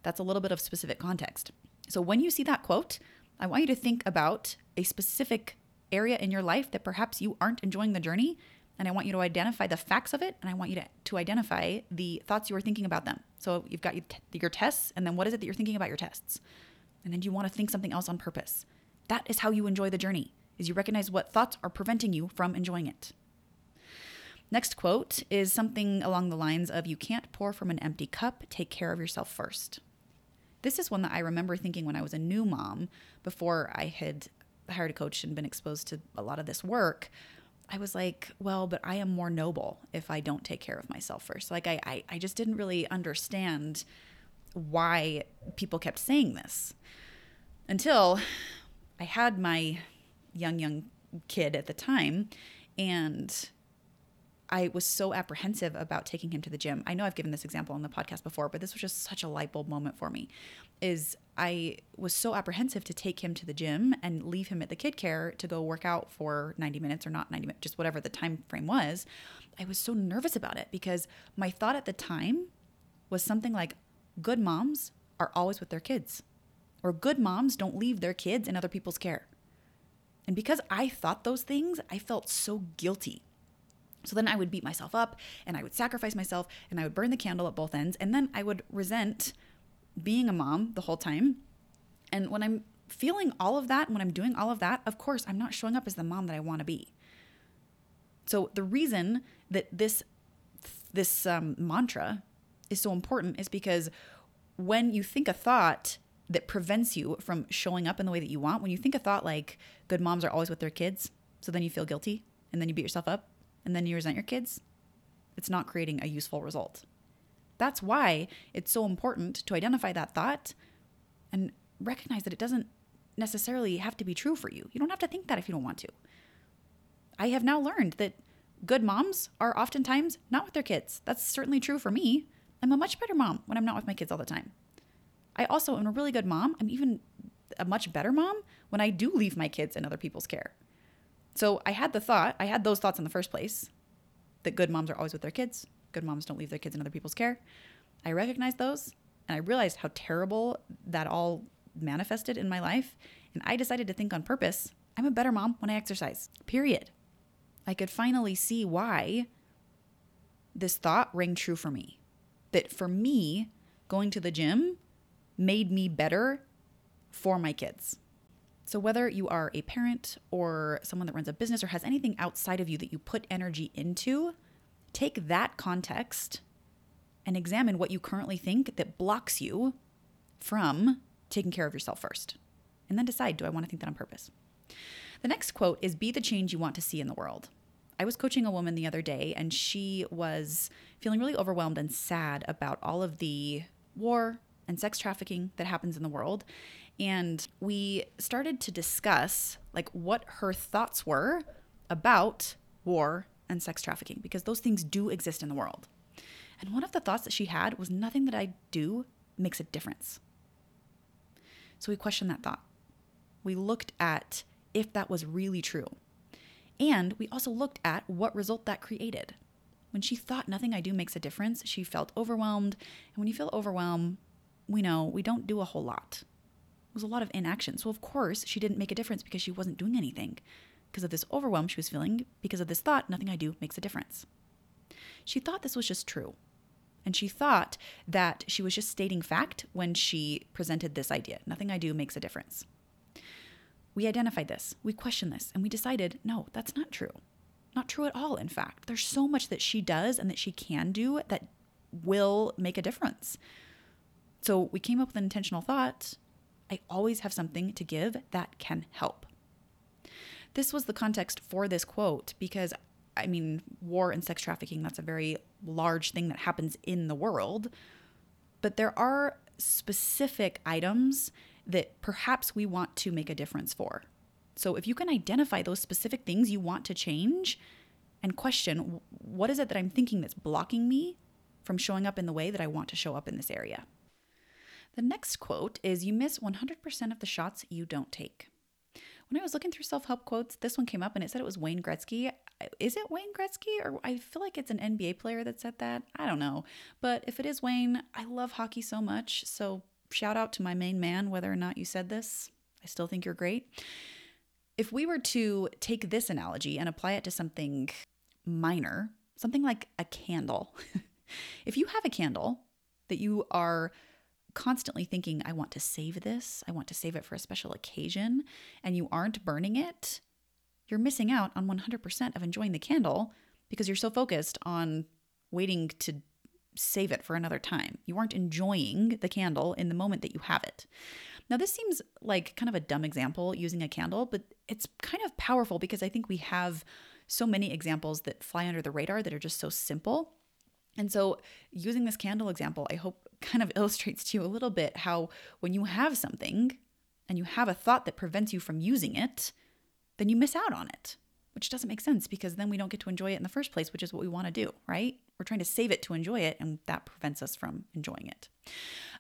That's 0.03 0.19
a 0.19 0.23
little 0.23 0.41
bit 0.41 0.51
of 0.51 0.59
specific 0.59 0.99
context. 0.99 1.51
So 1.89 2.01
when 2.01 2.21
you 2.21 2.31
see 2.31 2.43
that 2.43 2.63
quote, 2.63 2.97
I 3.39 3.45
want 3.45 3.61
you 3.61 3.67
to 3.67 3.75
think 3.75 4.03
about 4.05 4.55
a 4.77 4.83
specific 4.83 5.57
area 5.91 6.17
in 6.17 6.31
your 6.31 6.41
life 6.41 6.71
that 6.71 6.83
perhaps 6.83 7.21
you 7.21 7.38
aren't 7.41 7.62
enjoying 7.62 7.93
the 7.93 8.00
journey. 8.00 8.38
And 8.79 8.88
I 8.88 8.91
want 8.91 9.06
you 9.06 9.13
to 9.13 9.19
identify 9.19 9.67
the 9.67 9.77
facts 9.77 10.13
of 10.13 10.21
it. 10.21 10.36
And 10.41 10.49
I 10.49 10.54
want 10.54 10.71
you 10.71 10.75
to, 10.77 10.86
to 11.06 11.17
identify 11.17 11.80
the 11.91 12.21
thoughts 12.25 12.49
you 12.49 12.56
are 12.56 12.62
thinking 12.62 12.86
about 12.86 13.06
them. 13.06 13.19
So 13.39 13.65
you've 13.67 13.82
got 13.82 13.95
your 14.34 14.49
tests. 14.49 14.91
And 14.95 15.06
then 15.06 15.15
what 15.15 15.27
is 15.27 15.34
it 15.34 15.39
that 15.39 15.45
you're 15.45 15.54
thinking 15.54 15.75
about 15.75 15.88
your 15.88 15.97
tests? 15.97 16.39
And 17.04 17.13
then 17.13 17.21
you 17.21 17.32
want 17.32 17.47
to 17.47 17.54
think 17.54 17.69
something 17.69 17.93
else 17.93 18.10
on 18.10 18.17
purpose? 18.17 18.65
That 19.08 19.25
is 19.27 19.39
how 19.39 19.51
you 19.51 19.67
enjoy 19.67 19.89
the 19.89 19.97
journey, 19.97 20.34
is 20.58 20.67
you 20.67 20.73
recognize 20.73 21.12
what 21.12 21.32
thoughts 21.32 21.58
are 21.63 21.69
preventing 21.69 22.13
you 22.13 22.30
from 22.34 22.56
enjoying 22.56 22.88
it. 22.88 23.12
Next 24.49 24.75
quote 24.75 25.23
is 25.30 25.54
something 25.54 26.04
along 26.04 26.30
the 26.30 26.36
lines 26.36 26.69
of 26.69 26.86
You 26.88 26.97
can't 26.97 27.32
pour 27.32 27.54
from 27.54 27.69
an 27.71 27.80
empty 27.80 28.06
cup, 28.06 28.43
take 28.49 28.69
care 28.69 28.91
of 28.91 28.99
yourself 28.99 29.32
first. 29.32 29.80
This 30.62 30.77
is 30.77 30.91
one 30.91 31.01
that 31.01 31.12
I 31.12 31.19
remember 31.19 31.56
thinking 31.56 31.86
when 31.86 31.95
I 31.95 32.01
was 32.01 32.13
a 32.13 32.19
new 32.19 32.45
mom, 32.45 32.89
before 33.23 33.71
I 33.73 33.86
had 33.86 34.27
hired 34.71 34.91
a 34.91 34.93
coach 34.93 35.23
and 35.23 35.36
been 35.36 35.45
exposed 35.45 35.88
to 35.88 35.99
a 36.17 36.21
lot 36.21 36.39
of 36.39 36.45
this 36.45 36.63
work. 36.63 37.10
I 37.69 37.77
was 37.77 37.95
like, 37.95 38.29
well, 38.39 38.67
but 38.67 38.81
I 38.84 38.95
am 38.95 39.10
more 39.10 39.29
noble 39.29 39.79
if 39.93 40.12
I 40.12 40.19
don't 40.19 40.43
take 40.43 40.60
care 40.60 40.75
of 40.75 40.89
myself 40.89 41.23
first. 41.23 41.51
Like, 41.51 41.67
I, 41.67 41.79
I, 41.86 42.03
I 42.10 42.17
just 42.17 42.36
didn't 42.36 42.57
really 42.57 42.88
understand 42.89 43.86
why 44.53 45.23
people 45.55 45.79
kept 45.79 45.97
saying 45.97 46.34
this 46.34 46.73
until 47.69 48.19
I 48.99 49.05
had 49.05 49.39
my 49.39 49.79
young, 50.34 50.60
young 50.60 50.84
kid 51.29 51.55
at 51.55 51.67
the 51.67 51.73
time. 51.73 52.29
And 52.77 53.49
I 54.49 54.69
was 54.73 54.86
so 54.86 55.13
apprehensive 55.13 55.75
about 55.75 56.05
taking 56.05 56.31
him 56.31 56.41
to 56.41 56.49
the 56.49 56.57
gym. 56.57 56.84
I 56.86 56.93
know 56.93 57.05
I've 57.05 57.15
given 57.15 57.31
this 57.31 57.45
example 57.45 57.73
on 57.73 57.84
the 57.84 57.89
podcast 57.89 58.23
before, 58.23 58.49
but 58.49 58.60
this 58.60 58.73
was 58.73 58.81
just 58.81 59.03
such 59.03 59.23
a 59.23 59.29
light 59.29 59.53
bulb 59.53 59.69
moment 59.69 59.97
for 59.97 60.10
me. 60.10 60.27
Is 60.81 61.15
I 61.41 61.77
was 61.97 62.13
so 62.13 62.36
apprehensive 62.36 62.84
to 62.84 62.93
take 62.93 63.23
him 63.23 63.34
to 63.34 63.47
the 63.47 63.54
gym 63.54 63.95
and 64.04 64.21
leave 64.21 64.49
him 64.49 64.62
at 64.62 64.69
the 64.69 64.75
kid 64.75 64.95
care 64.95 65.34
to 65.39 65.47
go 65.47 65.60
work 65.63 65.86
out 65.86 66.12
for 66.12 66.54
90 66.60 66.80
minutes 66.80 67.08
or 67.08 67.10
not 67.10 67.32
90 67.32 67.47
minutes, 67.47 67.62
just 67.62 67.80
whatever 67.80 67.99
the 67.99 68.10
time 68.10 68.43
frame 68.47 68.67
was. 68.67 69.08
I 69.60 69.65
was 69.65 69.80
so 69.80 69.93
nervous 69.93 70.36
about 70.36 70.60
it 70.60 70.67
because 70.69 71.08
my 71.36 71.49
thought 71.49 71.75
at 71.75 71.86
the 71.86 71.93
time 71.93 72.45
was 73.10 73.23
something 73.23 73.54
like 73.54 73.75
good 74.21 74.38
moms 74.38 74.91
are 75.19 75.32
always 75.34 75.60
with 75.60 75.69
their 75.69 75.80
kids, 75.80 76.21
or 76.84 76.93
good 76.93 77.17
moms 77.17 77.56
don't 77.56 77.75
leave 77.75 78.01
their 78.01 78.13
kids 78.13 78.47
in 78.47 78.56
other 78.56 78.67
people's 78.67 78.99
care. 78.99 79.27
And 80.27 80.36
because 80.36 80.62
I 80.69 80.89
thought 80.89 81.23
those 81.23 81.41
things, 81.41 81.80
I 81.89 81.97
felt 81.97 82.30
so 82.30 82.65
guilty 82.77 83.23
so 84.04 84.15
then 84.15 84.27
I 84.27 84.36
would 84.36 84.51
beat 84.51 84.63
myself 84.63 84.95
up 84.95 85.19
and 85.45 85.56
I 85.56 85.63
would 85.63 85.73
sacrifice 85.73 86.15
myself 86.15 86.47
and 86.69 86.80
I 86.80 86.84
would 86.84 86.95
burn 86.95 87.12
the 87.12 87.17
candle 87.17 87.47
at 87.47 87.56
both 87.56 87.75
ends. 87.75 87.97
And 87.97 88.13
then 88.13 88.30
I 88.34 88.43
would 88.43 88.63
resent 88.71 89.34
being 90.01 90.30
a 90.30 90.34
mom 90.34 90.71
the 90.73 90.82
whole 90.82 90.97
time. 90.97 91.38
And 92.12 92.30
when 92.30 92.43
I'm 92.43 92.63
feeling 92.88 93.34
all 93.39 93.58
of 93.58 93.67
that, 93.67 93.89
when 93.89 94.01
I'm 94.01 94.12
doing 94.12 94.36
all 94.36 94.51
of 94.51 94.60
that, 94.60 94.82
of 94.86 94.97
course, 94.97 95.25
I'm 95.27 95.38
not 95.38 95.54
showing 95.54 95.75
up 95.75 95.88
as 95.88 95.95
the 95.95 96.04
mom 96.04 96.27
that 96.27 96.36
I 96.36 96.39
want 96.39 96.60
to 96.60 96.65
be. 96.65 96.93
So 98.25 98.51
the 98.54 98.63
reason 98.63 99.23
that 99.49 99.67
this 99.71 100.04
this 100.93 101.25
um, 101.25 101.56
mantra 101.58 102.21
is 102.69 102.82
so 102.82 102.91
important 102.91 103.39
is 103.39 103.47
because 103.47 103.89
when 104.58 104.93
you 104.93 105.04
think 105.04 105.27
a 105.27 105.34
thought 105.34 105.97
that 106.30 106.47
prevents 106.47 106.97
you 106.97 107.17
from 107.21 107.45
showing 107.49 107.88
up 107.88 107.99
in 107.99 108.06
the 108.06 108.12
way 108.12 108.19
that 108.19 108.30
you 108.30 108.39
want, 108.39 108.62
when 108.62 108.71
you 108.71 108.77
think 108.77 108.93
a 108.93 108.99
thought 108.99 109.23
like 109.23 109.58
good 109.88 110.01
moms 110.01 110.25
are 110.25 110.30
always 110.30 110.49
with 110.49 110.60
their 110.60 110.69
kids, 110.69 111.12
so 111.39 111.51
then 111.51 111.63
you 111.63 111.69
feel 111.69 111.86
guilty 111.86 112.23
and 112.51 112.62
then 112.62 112.67
you 112.67 112.75
beat 112.75 112.82
yourself 112.82 113.08
up, 113.08 113.30
and 113.63 113.75
then 113.75 113.86
you 113.86 113.95
resent 113.95 114.15
your 114.15 114.23
kids, 114.23 114.60
it's 115.38 115.49
not 115.49 115.67
creating 115.67 116.01
a 116.04 116.08
useful 116.08 116.41
result. 116.41 116.84
That's 117.62 117.84
why 117.84 118.28
it's 118.56 118.71
so 118.71 118.86
important 118.86 119.45
to 119.45 119.54
identify 119.54 119.93
that 119.93 120.15
thought 120.15 120.56
and 121.32 121.52
recognize 121.80 122.24
that 122.24 122.34
it 122.34 122.39
doesn't 122.39 122.65
necessarily 123.17 123.78
have 123.78 123.95
to 123.97 124.04
be 124.04 124.15
true 124.15 124.36
for 124.36 124.50
you. 124.50 124.67
You 124.71 124.80
don't 124.80 124.89
have 124.89 124.97
to 124.97 125.08
think 125.08 125.28
that 125.28 125.38
if 125.38 125.47
you 125.47 125.54
don't 125.54 125.63
want 125.63 125.78
to. 125.78 125.88
I 127.19 127.28
have 127.28 127.43
now 127.43 127.60
learned 127.60 127.93
that 128.00 128.13
good 128.65 128.82
moms 128.82 129.30
are 129.39 129.56
oftentimes 129.56 130.17
not 130.32 130.43
with 130.43 130.56
their 130.56 130.63
kids. 130.63 131.04
That's 131.06 131.24
certainly 131.24 131.60
true 131.60 131.78
for 131.78 131.91
me. 131.91 132.26
I'm 132.63 132.71
a 132.71 132.78
much 132.78 133.00
better 133.00 133.13
mom 133.13 133.43
when 133.45 133.60
I'm 133.60 133.65
not 133.65 133.76
with 133.76 133.86
my 133.86 133.93
kids 133.93 134.12
all 134.12 134.17
the 134.17 134.26
time. 134.26 134.54
I 135.36 135.45
also 135.45 135.78
am 135.78 135.86
a 135.86 135.91
really 135.91 136.12
good 136.12 136.26
mom. 136.26 136.56
I'm 136.60 136.69
even 136.71 137.00
a 137.60 137.65
much 137.65 137.93
better 137.93 138.12
mom 138.12 138.41
when 138.69 138.82
I 138.82 138.89
do 138.89 139.12
leave 139.13 139.38
my 139.38 139.47
kids 139.47 139.76
in 139.76 139.86
other 139.86 139.97
people's 139.97 140.26
care. 140.26 140.56
So 141.36 141.62
I 141.63 141.74
had 141.74 141.93
the 141.93 142.02
thought, 142.02 142.36
I 142.39 142.45
had 142.45 142.63
those 142.63 142.80
thoughts 142.80 142.97
in 142.97 143.04
the 143.04 143.12
first 143.12 143.30
place 143.30 143.69
that 144.41 144.56
good 144.56 144.71
moms 144.71 144.89
are 144.89 144.97
always 144.97 145.13
with 145.13 145.21
their 145.21 145.30
kids, 145.30 145.67
good 145.91 146.04
moms 146.04 146.25
don't 146.25 146.38
leave 146.38 146.49
their 146.49 146.60
kids 146.60 146.75
in 146.75 146.82
other 146.82 146.89
people's 146.89 147.13
care. 147.13 147.39
I 148.06 148.12
recognized 148.12 148.58
those 148.58 148.93
and 149.27 149.36
I 149.36 149.39
realized 149.39 149.77
how 149.77 149.91
terrible 149.93 150.58
that 150.88 151.08
all 151.08 151.43
manifested 151.80 152.38
in 152.38 152.49
my 152.49 152.60
life. 152.60 152.95
And 153.34 153.41
I 153.45 153.56
decided 153.56 153.88
to 153.88 153.93
think 153.93 154.13
on 154.13 154.23
purpose 154.23 154.71
I'm 154.97 155.06
a 155.06 155.12
better 155.12 155.32
mom 155.32 155.56
when 155.60 155.69
I 155.69 155.75
exercise, 155.75 156.30
period. 156.45 156.91
I 157.65 157.73
could 157.73 157.89
finally 157.89 158.36
see 158.36 158.65
why 158.65 159.27
this 160.54 160.75
thought 160.75 161.10
rang 161.13 161.36
true 161.36 161.56
for 161.56 161.71
me. 161.71 161.99
That 162.51 162.71
for 162.71 162.88
me, 162.88 163.51
going 163.88 164.12
to 164.12 164.19
the 164.19 164.32
gym 164.32 164.77
made 165.38 165.71
me 165.71 165.88
better 165.88 166.43
for 167.10 167.39
my 167.39 167.54
kids. 167.54 167.97
So, 168.65 168.80
whether 168.80 169.08
you 169.10 169.27
are 169.27 169.51
a 169.54 169.62
parent 169.63 170.17
or 170.30 170.80
someone 170.84 171.06
that 171.08 171.15
runs 171.15 171.27
a 171.27 171.34
business 171.34 171.63
or 171.63 171.67
has 171.67 171.84
anything 171.84 172.15
outside 172.19 172.60
of 172.60 172.69
you 172.69 172.77
that 172.77 172.91
you 172.91 172.99
put 172.99 173.27
energy 173.30 173.71
into, 173.73 174.34
take 174.93 175.27
that 175.27 175.58
context 175.58 176.41
and 177.25 177.38
examine 177.38 177.77
what 177.77 177.91
you 177.91 177.99
currently 177.99 178.38
think 178.38 178.75
that 178.77 178.97
blocks 178.97 179.41
you 179.41 179.73
from 180.39 181.01
taking 181.30 181.51
care 181.51 181.65
of 181.65 181.73
yourself 181.73 181.99
first. 181.99 182.38
And 182.89 182.97
then 182.97 183.06
decide 183.06 183.38
do 183.38 183.45
I 183.45 183.49
want 183.49 183.65
to 183.65 183.69
think 183.69 183.82
that 183.82 183.88
on 183.88 183.95
purpose? 183.95 184.32
The 185.21 185.27
next 185.27 185.51
quote 185.51 185.80
is 185.82 185.95
Be 185.95 186.12
the 186.12 186.21
change 186.21 186.51
you 186.51 186.60
want 186.60 186.75
to 186.75 186.82
see 186.82 186.99
in 186.99 187.08
the 187.08 187.13
world. 187.13 187.49
I 187.99 188.06
was 188.06 188.15
coaching 188.15 188.45
a 188.45 188.51
woman 188.51 188.73
the 188.73 188.88
other 188.88 189.04
day, 189.04 189.34
and 189.38 189.54
she 189.54 190.06
was 190.10 190.69
feeling 190.99 191.19
really 191.19 191.36
overwhelmed 191.36 191.77
and 191.77 191.91
sad 191.91 192.43
about 192.47 192.80
all 192.82 193.04
of 193.04 193.19
the 193.19 193.63
war 193.95 194.39
and 194.67 194.80
sex 194.80 194.97
trafficking 194.97 195.51
that 195.58 195.67
happens 195.67 195.97
in 195.97 196.04
the 196.04 196.10
world. 196.10 196.43
And 196.99 197.47
we 197.60 198.06
started 198.17 198.60
to 198.62 198.71
discuss 198.71 199.58
like 199.73 199.89
what 199.89 200.23
her 200.27 200.51
thoughts 200.51 201.06
were 201.06 201.43
about 201.89 202.56
war 202.84 203.27
and 203.51 203.61
sex 203.61 203.81
trafficking 203.81 204.19
because 204.21 204.43
those 204.43 204.59
things 204.59 204.83
do 204.83 205.09
exist 205.09 205.43
in 205.43 205.49
the 205.49 205.55
world. 205.55 205.87
And 206.59 206.73
one 206.73 206.83
of 206.83 206.91
the 206.91 206.99
thoughts 206.99 207.23
that 207.23 207.33
she 207.33 207.45
had 207.45 207.77
was 207.77 207.89
nothing 207.89 208.25
that 208.25 208.35
I 208.35 208.53
do 208.71 209.05
makes 209.37 209.59
a 209.59 209.63
difference. 209.63 210.19
So 211.79 211.91
we 211.91 211.95
questioned 211.95 212.29
that 212.29 212.43
thought. 212.43 212.63
We 213.43 213.55
looked 213.55 213.91
at 213.99 214.43
if 214.73 214.93
that 214.93 215.09
was 215.09 215.25
really 215.25 215.61
true. 215.61 215.87
And 216.79 217.13
we 217.19 217.27
also 217.31 217.51
looked 217.51 217.79
at 217.83 218.03
what 218.07 218.35
result 218.35 218.65
that 218.65 218.81
created. 218.81 219.35
When 219.91 220.01
she 220.01 220.15
thought 220.15 220.47
nothing 220.47 220.73
I 220.73 220.81
do 220.81 220.93
makes 220.93 221.15
a 221.15 221.19
difference, 221.19 221.63
she 221.65 221.83
felt 221.83 222.11
overwhelmed. 222.15 222.75
And 223.13 223.17
when 223.17 223.27
you 223.27 223.33
feel 223.33 223.49
overwhelmed, 223.51 224.17
we 224.67 224.81
know 224.81 225.05
we 225.05 225.21
don't 225.21 225.47
do 225.47 225.59
a 225.59 225.65
whole 225.65 225.83
lot. 225.83 226.23
It 226.23 226.93
was 226.93 227.03
a 227.03 227.07
lot 227.07 227.21
of 227.21 227.31
inaction. 227.33 227.77
So, 227.77 227.89
of 227.89 228.01
course, 228.01 228.45
she 228.47 228.59
didn't 228.59 228.77
make 228.77 228.91
a 228.91 228.95
difference 228.95 229.23
because 229.23 229.41
she 229.41 229.51
wasn't 229.51 229.77
doing 229.77 229.95
anything. 229.95 230.37
Because 230.91 231.04
of 231.04 231.10
this 231.10 231.25
overwhelm 231.32 231.67
she 231.67 231.77
was 231.77 231.89
feeling, 231.89 232.25
because 232.41 232.60
of 232.60 232.67
this 232.67 232.82
thought, 232.82 233.10
nothing 233.10 233.30
I 233.30 233.36
do 233.36 233.56
makes 233.62 233.77
a 233.77 233.82
difference. 233.82 234.25
She 235.23 235.39
thought 235.39 235.62
this 235.62 235.75
was 235.75 235.88
just 235.88 236.08
true. 236.08 236.36
And 237.06 237.15
she 237.15 237.27
thought 237.27 237.77
that 238.08 238.43
she 238.47 238.62
was 238.62 238.75
just 238.75 238.89
stating 238.89 239.21
fact 239.21 239.65
when 239.73 239.93
she 239.93 240.47
presented 240.54 240.93
this 240.93 241.12
idea. 241.12 241.39
Nothing 241.45 241.71
I 241.71 241.77
do 241.77 241.93
makes 241.93 242.15
a 242.15 242.19
difference. 242.19 242.65
We 243.95 244.08
identified 244.08 244.47
this, 244.47 244.75
we 244.84 244.93
questioned 244.93 245.34
this, 245.34 245.51
and 245.54 245.63
we 245.63 245.69
decided 245.69 246.19
no, 246.23 246.47
that's 246.54 246.75
not 246.75 246.91
true. 246.91 247.21
Not 247.75 247.88
true 247.88 248.06
at 248.06 248.15
all, 248.15 248.36
in 248.36 248.49
fact. 248.49 248.88
There's 248.88 249.06
so 249.06 249.27
much 249.27 249.49
that 249.49 249.62
she 249.62 249.82
does 249.82 250.19
and 250.19 250.30
that 250.30 250.38
she 250.38 250.51
can 250.51 250.91
do 250.91 251.21
that 251.30 251.47
will 251.91 252.54
make 252.58 252.77
a 252.77 252.82
difference. 252.82 253.38
So 254.41 254.69
we 254.71 254.80
came 254.80 254.99
up 254.99 255.10
with 255.10 255.15
an 255.15 255.23
intentional 255.23 255.62
thought 255.62 256.15
I 256.71 256.80
always 256.89 257.19
have 257.19 257.34
something 257.34 257.73
to 257.73 257.84
give 257.84 258.15
that 258.32 258.58
can 258.58 258.86
help. 258.91 259.25
This 260.53 260.73
was 260.73 260.85
the 260.85 260.93
context 260.93 261.39
for 261.39 261.67
this 261.67 261.85
quote 261.85 262.33
because 262.39 262.73
I 263.17 263.27
mean, 263.27 263.61
war 263.81 264.11
and 264.11 264.23
sex 264.23 264.41
trafficking, 264.41 264.83
that's 264.83 264.99
a 264.99 265.03
very 265.03 265.37
large 265.65 266.11
thing 266.11 266.29
that 266.29 266.39
happens 266.39 266.77
in 266.83 267.07
the 267.07 267.15
world. 267.15 267.69
But 268.61 268.77
there 268.77 268.97
are 268.97 269.37
specific 269.57 270.61
items 270.65 271.31
that 271.67 272.01
perhaps 272.01 272.55
we 272.55 272.65
want 272.65 272.95
to 272.97 273.11
make 273.11 273.29
a 273.29 273.35
difference 273.35 273.73
for. 273.73 274.03
So 274.55 274.75
if 274.75 274.87
you 274.87 274.95
can 274.95 275.09
identify 275.09 275.61
those 275.61 275.79
specific 275.79 276.25
things 276.25 276.49
you 276.49 276.59
want 276.59 276.85
to 276.85 276.93
change 276.93 277.59
and 278.23 278.35
question 278.35 279.01
what 279.09 279.49
is 279.49 279.59
it 279.59 279.69
that 279.69 279.77
I'm 279.77 279.89
thinking 279.89 280.21
that's 280.21 280.33
blocking 280.33 280.87
me 280.87 281.17
from 281.63 281.77
showing 281.77 282.05
up 282.05 282.19
in 282.19 282.25
the 282.25 282.33
way 282.33 282.51
that 282.51 282.61
I 282.61 282.67
want 282.67 282.87
to 282.89 282.95
show 282.95 283.15
up 283.15 283.27
in 283.27 283.37
this 283.37 283.51
area. 283.51 283.85
The 284.95 285.01
next 285.01 285.37
quote 285.37 285.79
is 285.83 286.05
You 286.05 286.13
miss 286.13 286.39
100% 286.39 287.11
of 287.11 287.19
the 287.19 287.25
shots 287.25 287.65
you 287.69 287.85
don't 287.85 288.11
take. 288.11 288.50
When 289.32 289.39
I 289.39 289.44
was 289.44 289.54
looking 289.54 289.72
through 289.72 289.86
self 289.86 290.06
help 290.06 290.26
quotes, 290.26 290.58
this 290.58 290.78
one 290.78 290.86
came 290.86 291.02
up 291.02 291.15
and 291.15 291.24
it 291.24 291.32
said 291.32 291.39
it 291.39 291.46
was 291.46 291.58
Wayne 291.58 291.82
Gretzky. 291.82 292.34
Is 292.82 292.98
it 292.98 293.10
Wayne 293.10 293.34
Gretzky? 293.34 293.80
Or 293.82 293.98
I 294.04 294.17
feel 294.17 294.41
like 294.41 294.58
it's 294.58 294.70
an 294.70 294.78
NBA 294.78 295.20
player 295.20 295.41
that 295.46 295.62
said 295.62 295.76
that. 295.78 296.04
I 296.17 296.28
don't 296.28 296.38
know. 296.38 296.65
But 297.00 297.24
if 297.28 297.39
it 297.39 297.46
is 297.46 297.62
Wayne, 297.62 298.04
I 298.13 298.26
love 298.26 298.52
hockey 298.52 298.82
so 298.82 299.02
much. 299.02 299.46
So 299.46 299.84
shout 300.12 300.36
out 300.36 300.52
to 300.54 300.62
my 300.62 300.74
main 300.74 301.00
man, 301.00 301.30
whether 301.30 301.50
or 301.50 301.56
not 301.56 301.78
you 301.78 301.86
said 301.86 302.10
this. 302.10 302.52
I 302.84 302.88
still 302.88 303.08
think 303.08 303.24
you're 303.24 303.34
great. 303.34 303.70
If 304.78 304.91
we 304.91 305.06
were 305.06 305.20
to 305.20 305.70
take 305.80 306.10
this 306.10 306.30
analogy 306.30 306.78
and 306.78 306.89
apply 306.89 307.13
it 307.13 307.24
to 307.24 307.32
something 307.32 307.89
minor, 308.46 309.12
something 309.38 309.63
like 309.63 309.88
a 309.98 310.04
candle, 310.04 310.76
if 311.65 311.78
you 311.78 311.86
have 311.86 312.04
a 312.04 312.10
candle 312.10 312.60
that 313.08 313.20
you 313.20 313.46
are 313.50 313.94
constantly 314.53 315.05
thinking, 315.05 315.41
I 315.45 315.53
want 315.53 315.71
to 315.71 315.79
save 315.79 316.21
this, 316.21 316.63
I 316.67 316.71
want 316.71 316.87
to 316.87 316.93
save 316.93 317.15
it 317.15 317.25
for 317.25 317.35
a 317.35 317.39
special 317.39 317.71
occasion, 317.71 318.43
and 318.83 318.95
you 318.95 319.07
aren't 319.11 319.45
burning 319.45 319.75
it, 319.75 320.21
you're 320.87 320.99
missing 320.99 321.31
out 321.31 321.51
on 321.55 321.67
100% 321.67 322.35
of 322.35 322.43
enjoying 322.43 322.71
the 322.71 322.79
candle 322.79 323.31
because 323.69 323.87
you're 323.87 323.95
so 323.95 324.09
focused 324.09 324.57
on 324.63 325.05
waiting 325.49 325.89
to 325.99 326.21
save 326.75 327.11
it 327.11 327.23
for 327.23 327.35
another 327.35 327.59
time. 327.59 327.97
You 328.05 328.17
aren't 328.17 328.33
enjoying 328.33 329.17
the 329.21 329.29
candle 329.29 329.73
in 329.73 329.89
the 329.89 329.95
moment 329.95 330.21
that 330.21 330.33
you 330.33 330.39
have 330.41 330.63
it. 330.63 330.85
Now, 331.49 331.57
this 331.57 331.73
seems 331.73 332.01
like 332.21 332.55
kind 332.55 332.69
of 332.69 332.75
a 332.75 332.79
dumb 332.79 333.03
example 333.03 333.55
using 333.55 333.83
a 333.83 333.89
candle, 333.89 334.25
but 334.25 334.43
it's 334.67 334.87
kind 335.01 335.23
of 335.25 335.35
powerful 335.37 335.79
because 335.79 336.01
I 336.01 336.09
think 336.09 336.29
we 336.29 336.37
have 336.37 336.85
so 337.27 337.45
many 337.45 337.71
examples 337.71 338.21
that 338.21 338.43
fly 338.43 338.67
under 338.67 338.81
the 338.81 338.91
radar 338.91 339.21
that 339.23 339.33
are 339.33 339.39
just 339.39 339.59
so 339.59 339.69
simple. 339.69 340.33
And 340.97 341.12
so, 341.12 341.39
using 341.71 342.06
this 342.06 342.17
candle 342.17 342.49
example, 342.49 342.88
I 342.89 342.95
hope 342.95 343.27
kind 343.41 343.63
of 343.63 343.71
illustrates 343.75 344.23
to 344.25 344.38
you 344.38 344.43
a 344.43 344.47
little 344.47 344.69
bit 344.69 344.97
how 344.97 345.30
when 345.60 345.73
you 345.73 345.86
have 345.86 346.17
something 346.17 346.77
and 347.27 347.38
you 347.38 347.43
have 347.43 347.67
a 347.67 347.73
thought 347.73 348.06
that 348.06 348.15
prevents 348.15 348.54
you 348.54 348.60
from 348.60 348.80
using 348.80 349.15
it, 349.15 349.51
then 350.17 350.30
you 350.30 350.36
miss 350.36 350.56
out 350.56 350.73
on 350.73 350.89
it, 350.89 351.15
which 351.54 351.69
doesn't 351.69 351.88
make 351.88 352.01
sense 352.01 352.27
because 352.27 352.56
then 352.56 352.69
we 352.69 352.77
don't 352.77 352.89
get 352.89 352.99
to 352.99 353.10
enjoy 353.10 353.32
it 353.32 353.38
in 353.38 353.43
the 353.43 353.49
first 353.49 353.71
place, 353.71 353.91
which 353.91 354.04
is 354.04 354.13
what 354.13 354.21
we 354.21 354.27
want 354.27 354.47
to 354.47 354.51
do, 354.51 354.71
right? 354.88 355.15
We're 355.39 355.45
trying 355.45 355.60
to 355.60 355.65
save 355.65 355.91
it 355.91 356.01
to 356.04 356.13
enjoy 356.13 356.41
it, 356.41 356.58
and 356.60 356.77
that 356.86 357.06
prevents 357.06 357.41
us 357.41 357.56
from 357.56 357.86
enjoying 357.95 358.27
it. 358.27 358.49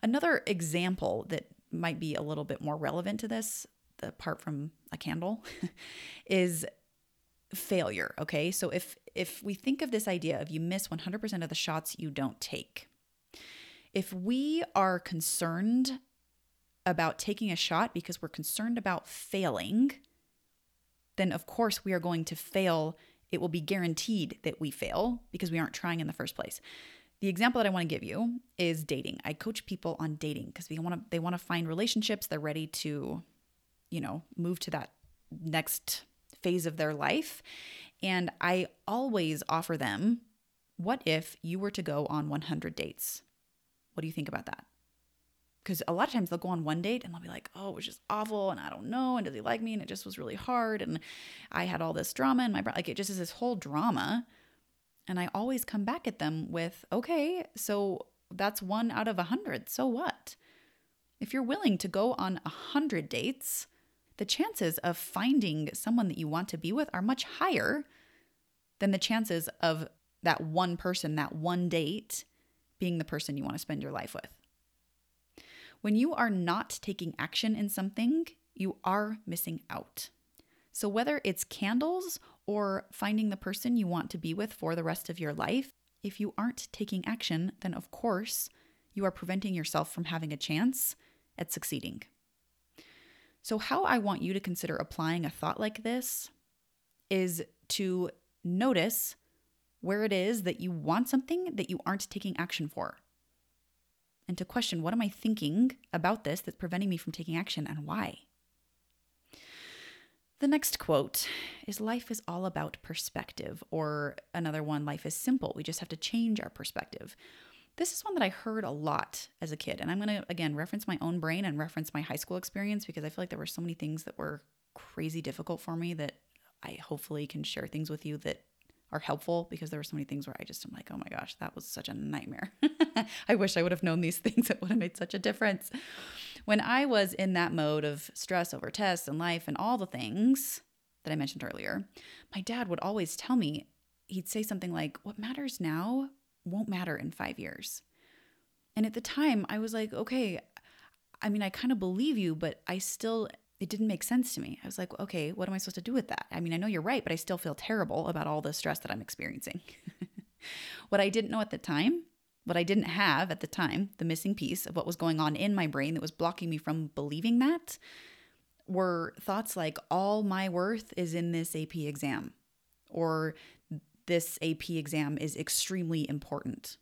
Another 0.03 0.43
example 0.45 1.25
that 1.29 1.47
might 1.71 1.99
be 1.99 2.13
a 2.13 2.21
little 2.21 2.43
bit 2.43 2.61
more 2.61 2.75
relevant 2.75 3.19
to 3.21 3.27
this, 3.27 3.65
apart 4.03 4.41
from 4.41 4.71
a 4.91 4.97
candle, 4.97 5.43
is 6.25 6.65
failure 7.53 8.13
okay 8.19 8.49
so 8.49 8.69
if 8.69 8.95
if 9.13 9.43
we 9.43 9.53
think 9.53 9.81
of 9.81 9.91
this 9.91 10.07
idea 10.07 10.41
of 10.41 10.49
you 10.49 10.59
miss 10.59 10.87
100% 10.87 11.43
of 11.43 11.49
the 11.49 11.55
shots 11.55 11.95
you 11.99 12.09
don't 12.09 12.39
take 12.39 12.87
if 13.93 14.13
we 14.13 14.63
are 14.75 14.99
concerned 14.99 15.99
about 16.85 17.19
taking 17.19 17.51
a 17.51 17.55
shot 17.55 17.93
because 17.93 18.21
we're 18.21 18.29
concerned 18.29 18.77
about 18.77 19.07
failing, 19.07 19.91
then 21.17 21.31
of 21.31 21.45
course 21.45 21.83
we 21.83 21.93
are 21.93 21.99
going 21.99 22.25
to 22.25 22.35
fail. 22.35 22.97
It 23.31 23.41
will 23.41 23.49
be 23.49 23.61
guaranteed 23.61 24.37
that 24.43 24.59
we 24.59 24.71
fail 24.71 25.21
because 25.31 25.51
we 25.51 25.59
aren't 25.59 25.73
trying 25.73 25.99
in 25.99 26.07
the 26.07 26.13
first 26.13 26.35
place. 26.35 26.61
The 27.19 27.27
example 27.27 27.59
that 27.59 27.67
I 27.67 27.69
want 27.69 27.87
to 27.87 27.93
give 27.95 28.03
you 28.03 28.39
is 28.57 28.83
dating. 28.83 29.19
I 29.23 29.33
coach 29.33 29.65
people 29.65 29.95
on 29.99 30.15
dating 30.15 30.47
because 30.47 30.67
they 30.67 30.79
want 30.79 30.95
to 30.95 31.01
they 31.11 31.19
want 31.19 31.35
to 31.35 31.45
find 31.45 31.67
relationships. 31.67 32.25
They're 32.25 32.39
ready 32.39 32.65
to, 32.67 33.21
you 33.91 34.01
know, 34.01 34.23
move 34.35 34.59
to 34.61 34.71
that 34.71 34.91
next 35.43 36.05
phase 36.41 36.65
of 36.65 36.77
their 36.77 36.95
life. 36.95 37.43
And 38.03 38.31
I 38.41 38.67
always 38.87 39.43
offer 39.47 39.77
them, 39.77 40.21
what 40.77 41.01
if 41.05 41.37
you 41.41 41.59
were 41.59 41.71
to 41.71 41.81
go 41.81 42.07
on 42.07 42.29
100 42.29 42.75
dates? 42.75 43.21
What 43.93 44.01
do 44.01 44.07
you 44.07 44.13
think 44.13 44.27
about 44.27 44.47
that? 44.47 44.65
Because 45.63 45.83
a 45.87 45.93
lot 45.93 46.07
of 46.07 46.13
times 46.13 46.29
they'll 46.29 46.39
go 46.39 46.49
on 46.49 46.63
one 46.63 46.81
date 46.81 47.03
and 47.03 47.13
they'll 47.13 47.21
be 47.21 47.27
like, 47.27 47.51
oh, 47.55 47.69
it 47.69 47.75
was 47.75 47.85
just 47.85 48.01
awful 48.09 48.49
and 48.49 48.59
I 48.59 48.69
don't 48.69 48.89
know. 48.89 49.17
And 49.17 49.25
does 49.25 49.35
he 49.35 49.41
like 49.41 49.61
me? 49.61 49.73
And 49.73 49.81
it 49.81 49.87
just 49.87 50.05
was 50.05 50.17
really 50.17 50.33
hard. 50.33 50.81
And 50.81 50.99
I 51.51 51.65
had 51.65 51.81
all 51.81 51.93
this 51.93 52.13
drama 52.13 52.45
in 52.45 52.51
my 52.51 52.61
brain. 52.61 52.73
Like 52.75 52.89
it 52.89 52.97
just 52.97 53.11
is 53.11 53.19
this 53.19 53.31
whole 53.31 53.55
drama. 53.55 54.25
And 55.07 55.19
I 55.19 55.29
always 55.35 55.63
come 55.63 55.83
back 55.83 56.07
at 56.07 56.17
them 56.17 56.51
with, 56.51 56.83
okay, 56.91 57.45
so 57.55 58.07
that's 58.33 58.61
one 58.61 58.89
out 58.89 59.07
of 59.07 59.19
a 59.19 59.23
hundred. 59.23 59.69
So 59.69 59.85
what? 59.85 60.35
If 61.19 61.33
you're 61.33 61.43
willing 61.43 61.77
to 61.79 61.87
go 61.87 62.13
on 62.13 62.41
a 62.43 62.49
hundred 62.49 63.07
dates, 63.07 63.67
the 64.21 64.25
chances 64.25 64.77
of 64.83 64.97
finding 64.97 65.67
someone 65.73 66.07
that 66.07 66.19
you 66.19 66.27
want 66.27 66.47
to 66.47 66.55
be 66.55 66.71
with 66.71 66.87
are 66.93 67.01
much 67.01 67.23
higher 67.23 67.83
than 68.77 68.91
the 68.91 68.99
chances 68.99 69.49
of 69.61 69.87
that 70.21 70.39
one 70.39 70.77
person, 70.77 71.15
that 71.15 71.33
one 71.33 71.67
date 71.69 72.23
being 72.77 72.99
the 72.99 73.03
person 73.03 73.35
you 73.35 73.43
want 73.43 73.55
to 73.55 73.59
spend 73.59 73.81
your 73.81 73.91
life 73.91 74.13
with. 74.13 74.27
When 75.81 75.95
you 75.95 76.13
are 76.13 76.29
not 76.29 76.77
taking 76.83 77.15
action 77.17 77.55
in 77.55 77.67
something, 77.67 78.27
you 78.53 78.77
are 78.83 79.17
missing 79.25 79.61
out. 79.71 80.11
So, 80.71 80.87
whether 80.87 81.19
it's 81.23 81.43
candles 81.43 82.19
or 82.45 82.85
finding 82.91 83.29
the 83.29 83.37
person 83.37 83.75
you 83.75 83.87
want 83.87 84.11
to 84.11 84.19
be 84.19 84.35
with 84.35 84.53
for 84.53 84.75
the 84.75 84.83
rest 84.83 85.09
of 85.09 85.19
your 85.19 85.33
life, 85.33 85.71
if 86.03 86.19
you 86.19 86.35
aren't 86.37 86.67
taking 86.71 87.03
action, 87.07 87.53
then 87.61 87.73
of 87.73 87.89
course 87.89 88.49
you 88.93 89.03
are 89.03 89.09
preventing 89.09 89.55
yourself 89.55 89.91
from 89.91 90.03
having 90.03 90.31
a 90.31 90.37
chance 90.37 90.95
at 91.39 91.51
succeeding. 91.51 92.03
So, 93.41 93.57
how 93.57 93.83
I 93.83 93.97
want 93.97 94.21
you 94.21 94.33
to 94.33 94.39
consider 94.39 94.75
applying 94.75 95.25
a 95.25 95.29
thought 95.29 95.59
like 95.59 95.83
this 95.83 96.29
is 97.09 97.43
to 97.69 98.09
notice 98.43 99.15
where 99.81 100.03
it 100.03 100.13
is 100.13 100.43
that 100.43 100.59
you 100.59 100.71
want 100.71 101.09
something 101.09 101.55
that 101.55 101.69
you 101.69 101.79
aren't 101.85 102.09
taking 102.09 102.37
action 102.37 102.67
for. 102.67 102.97
And 104.27 104.37
to 104.37 104.45
question 104.45 104.81
what 104.81 104.93
am 104.93 105.01
I 105.01 105.09
thinking 105.09 105.75
about 105.91 106.23
this 106.23 106.41
that's 106.41 106.57
preventing 106.57 106.89
me 106.89 106.97
from 106.97 107.11
taking 107.11 107.35
action 107.35 107.67
and 107.67 107.85
why? 107.85 108.19
The 110.39 110.47
next 110.47 110.79
quote 110.79 111.27
is 111.67 111.79
Life 111.79 112.09
is 112.09 112.21
all 112.27 112.45
about 112.45 112.77
perspective, 112.81 113.63
or 113.69 114.15
another 114.33 114.63
one, 114.63 114.85
life 114.85 115.05
is 115.05 115.15
simple. 115.15 115.53
We 115.55 115.61
just 115.61 115.79
have 115.79 115.89
to 115.89 115.97
change 115.97 116.39
our 116.39 116.49
perspective. 116.49 117.15
This 117.77 117.93
is 117.93 118.03
one 118.03 118.13
that 118.15 118.23
I 118.23 118.29
heard 118.29 118.63
a 118.63 118.71
lot 118.71 119.27
as 119.41 119.51
a 119.51 119.57
kid. 119.57 119.79
And 119.79 119.89
I'm 119.89 119.97
going 119.97 120.21
to, 120.21 120.25
again, 120.29 120.55
reference 120.55 120.87
my 120.87 120.97
own 121.01 121.19
brain 121.19 121.45
and 121.45 121.57
reference 121.57 121.93
my 121.93 122.01
high 122.01 122.15
school 122.15 122.37
experience 122.37 122.85
because 122.85 123.03
I 123.03 123.09
feel 123.09 123.21
like 123.21 123.29
there 123.29 123.39
were 123.39 123.45
so 123.45 123.61
many 123.61 123.73
things 123.73 124.03
that 124.03 124.17
were 124.17 124.41
crazy 124.73 125.21
difficult 125.21 125.61
for 125.61 125.75
me 125.75 125.93
that 125.95 126.13
I 126.63 126.77
hopefully 126.81 127.27
can 127.27 127.43
share 127.43 127.67
things 127.67 127.89
with 127.89 128.05
you 128.05 128.17
that 128.17 128.43
are 128.91 128.99
helpful 128.99 129.47
because 129.49 129.69
there 129.69 129.79
were 129.79 129.83
so 129.83 129.95
many 129.95 130.03
things 130.03 130.27
where 130.27 130.35
I 130.39 130.43
just 130.43 130.65
am 130.65 130.73
like, 130.73 130.89
oh 130.91 130.97
my 130.97 131.07
gosh, 131.09 131.35
that 131.39 131.55
was 131.55 131.65
such 131.65 131.87
a 131.87 131.93
nightmare. 131.93 132.51
I 133.29 133.35
wish 133.35 133.55
I 133.55 133.63
would 133.63 133.71
have 133.71 133.83
known 133.83 134.01
these 134.01 134.17
things. 134.19 134.49
It 134.49 134.59
would 134.61 134.69
have 134.69 134.79
made 134.79 134.97
such 134.97 135.13
a 135.13 135.19
difference. 135.19 135.71
When 136.45 136.59
I 136.59 136.85
was 136.85 137.13
in 137.13 137.33
that 137.33 137.53
mode 137.53 137.85
of 137.85 138.11
stress 138.13 138.53
over 138.53 138.69
tests 138.69 139.07
and 139.07 139.17
life 139.17 139.47
and 139.47 139.57
all 139.57 139.77
the 139.77 139.85
things 139.85 140.61
that 141.03 141.11
I 141.11 141.15
mentioned 141.15 141.43
earlier, 141.43 141.85
my 142.35 142.41
dad 142.41 142.67
would 142.67 142.79
always 142.81 143.15
tell 143.15 143.35
me, 143.35 143.67
he'd 144.07 144.27
say 144.27 144.43
something 144.43 144.73
like, 144.73 144.99
what 145.03 145.17
matters 145.17 145.59
now 145.59 146.09
won't 146.45 146.69
matter 146.69 146.95
in 146.95 147.11
five 147.11 147.39
years. 147.39 147.81
And 148.75 148.85
at 148.85 148.93
the 148.93 149.01
time, 149.01 149.45
I 149.49 149.59
was 149.59 149.73
like, 149.73 149.93
okay, 149.93 150.39
I 151.21 151.29
mean, 151.29 151.41
I 151.41 151.49
kind 151.49 151.71
of 151.71 151.79
believe 151.79 152.17
you, 152.17 152.35
but 152.35 152.61
I 152.67 152.77
still 152.77 153.27
it 153.61 153.69
didn't 153.69 153.87
make 153.87 154.01
sense 154.01 154.33
to 154.33 154.41
me. 154.41 154.59
I 154.63 154.67
was 154.67 154.79
like, 154.79 154.99
okay, 154.99 155.31
what 155.31 155.47
am 155.47 155.53
I 155.53 155.59
supposed 155.59 155.75
to 155.75 155.81
do 155.81 155.93
with 155.93 156.07
that? 156.07 156.25
I 156.31 156.39
mean, 156.39 156.51
I 156.51 156.57
know 156.57 156.65
you're 156.65 156.81
right, 156.81 157.03
but 157.03 157.13
I 157.13 157.15
still 157.15 157.37
feel 157.37 157.53
terrible 157.53 158.07
about 158.07 158.25
all 158.25 158.41
the 158.41 158.53
stress 158.53 158.79
that 158.79 158.89
I'm 158.89 159.03
experiencing. 159.03 159.61
what 160.89 160.99
I 160.99 161.09
didn't 161.09 161.29
know 161.29 161.41
at 161.41 161.51
the 161.51 161.59
time, 161.59 162.05
what 162.43 162.57
I 162.57 162.63
didn't 162.63 162.85
have 162.85 163.29
at 163.29 163.39
the 163.39 163.45
time, 163.45 163.91
the 163.99 164.05
missing 164.05 164.33
piece 164.33 164.65
of 164.65 164.75
what 164.75 164.87
was 164.87 164.95
going 164.95 165.19
on 165.19 165.35
in 165.35 165.53
my 165.53 165.67
brain 165.67 165.93
that 165.93 166.01
was 166.01 166.09
blocking 166.09 166.49
me 166.49 166.57
from 166.57 166.89
believing 166.95 167.37
that, 167.37 167.77
were 168.65 169.13
thoughts 169.21 169.55
like, 169.55 169.77
all 169.91 170.23
my 170.23 170.49
worth 170.49 170.91
is 170.97 171.13
in 171.13 171.31
this 171.31 171.55
AP 171.55 171.75
exam, 171.75 172.33
or 172.89 173.35
this 174.11 174.37
AP 174.41 174.71
exam 174.71 175.17
is 175.17 175.37
extremely 175.37 176.07
important. 176.09 176.75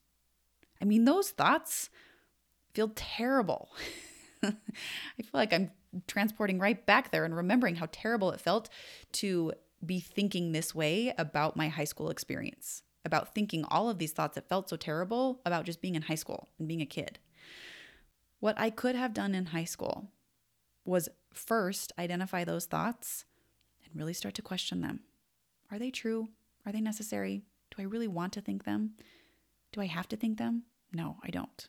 I 0.82 0.86
mean, 0.86 1.06
those 1.06 1.30
thoughts 1.30 1.92
feel 2.74 2.92
terrible. 2.96 3.70
I 4.44 4.50
feel 4.50 5.30
like 5.34 5.54
I'm 5.54 5.70
transporting 6.08 6.58
right 6.58 6.84
back 6.88 7.12
there 7.12 7.26
and 7.26 7.36
remembering 7.36 7.76
how 7.76 7.88
terrible 7.92 8.32
it 8.32 8.42
felt 8.42 8.68
to 9.12 9.54
be 9.86 10.00
thinking 10.00 10.54
this 10.54 10.74
way 10.74 11.13
about 11.20 11.56
my 11.56 11.68
high 11.68 11.84
school 11.84 12.10
experience, 12.10 12.82
about 13.06 13.36
thinking 13.36 13.63
all 13.65 13.92
of 13.92 14.00
these 14.00 14.12
thoughts 14.12 14.34
that 14.34 14.50
felt 14.50 14.68
so 14.68 14.76
terrible 14.76 15.39
about 15.46 15.65
just 15.65 15.84
being 15.84 15.94
in 15.94 16.02
high 16.02 16.15
school 16.15 16.50
and 16.58 16.68
being 16.68 16.82
a 16.82 16.86
kid. 16.88 17.20
What 18.39 18.60
I 18.60 18.72
could 18.72 18.96
have 18.96 19.13
done 19.13 19.36
in 19.36 19.48
high 19.48 19.65
school 19.65 20.10
was 20.84 21.10
first 21.32 21.92
identify 22.00 22.44
those 22.44 22.65
thoughts 22.65 23.26
and 23.86 23.96
really 23.96 24.13
start 24.13 24.34
to 24.34 24.42
question 24.42 24.82
them. 24.82 25.02
Are 25.70 25.78
they 25.78 25.92
true? 25.92 26.30
Are 26.69 26.71
they 26.71 26.82
necessary? 26.82 27.41
Do 27.75 27.82
I 27.82 27.86
really 27.86 28.08
want 28.08 28.32
to 28.34 28.41
think 28.41 28.63
them? 28.63 28.91
Do 29.71 29.82
I 29.82 29.88
have 29.88 30.08
to 30.10 30.15
think 30.15 30.38
them? 30.38 30.65
No, 30.93 31.17
I 31.23 31.32
don't. 31.32 31.67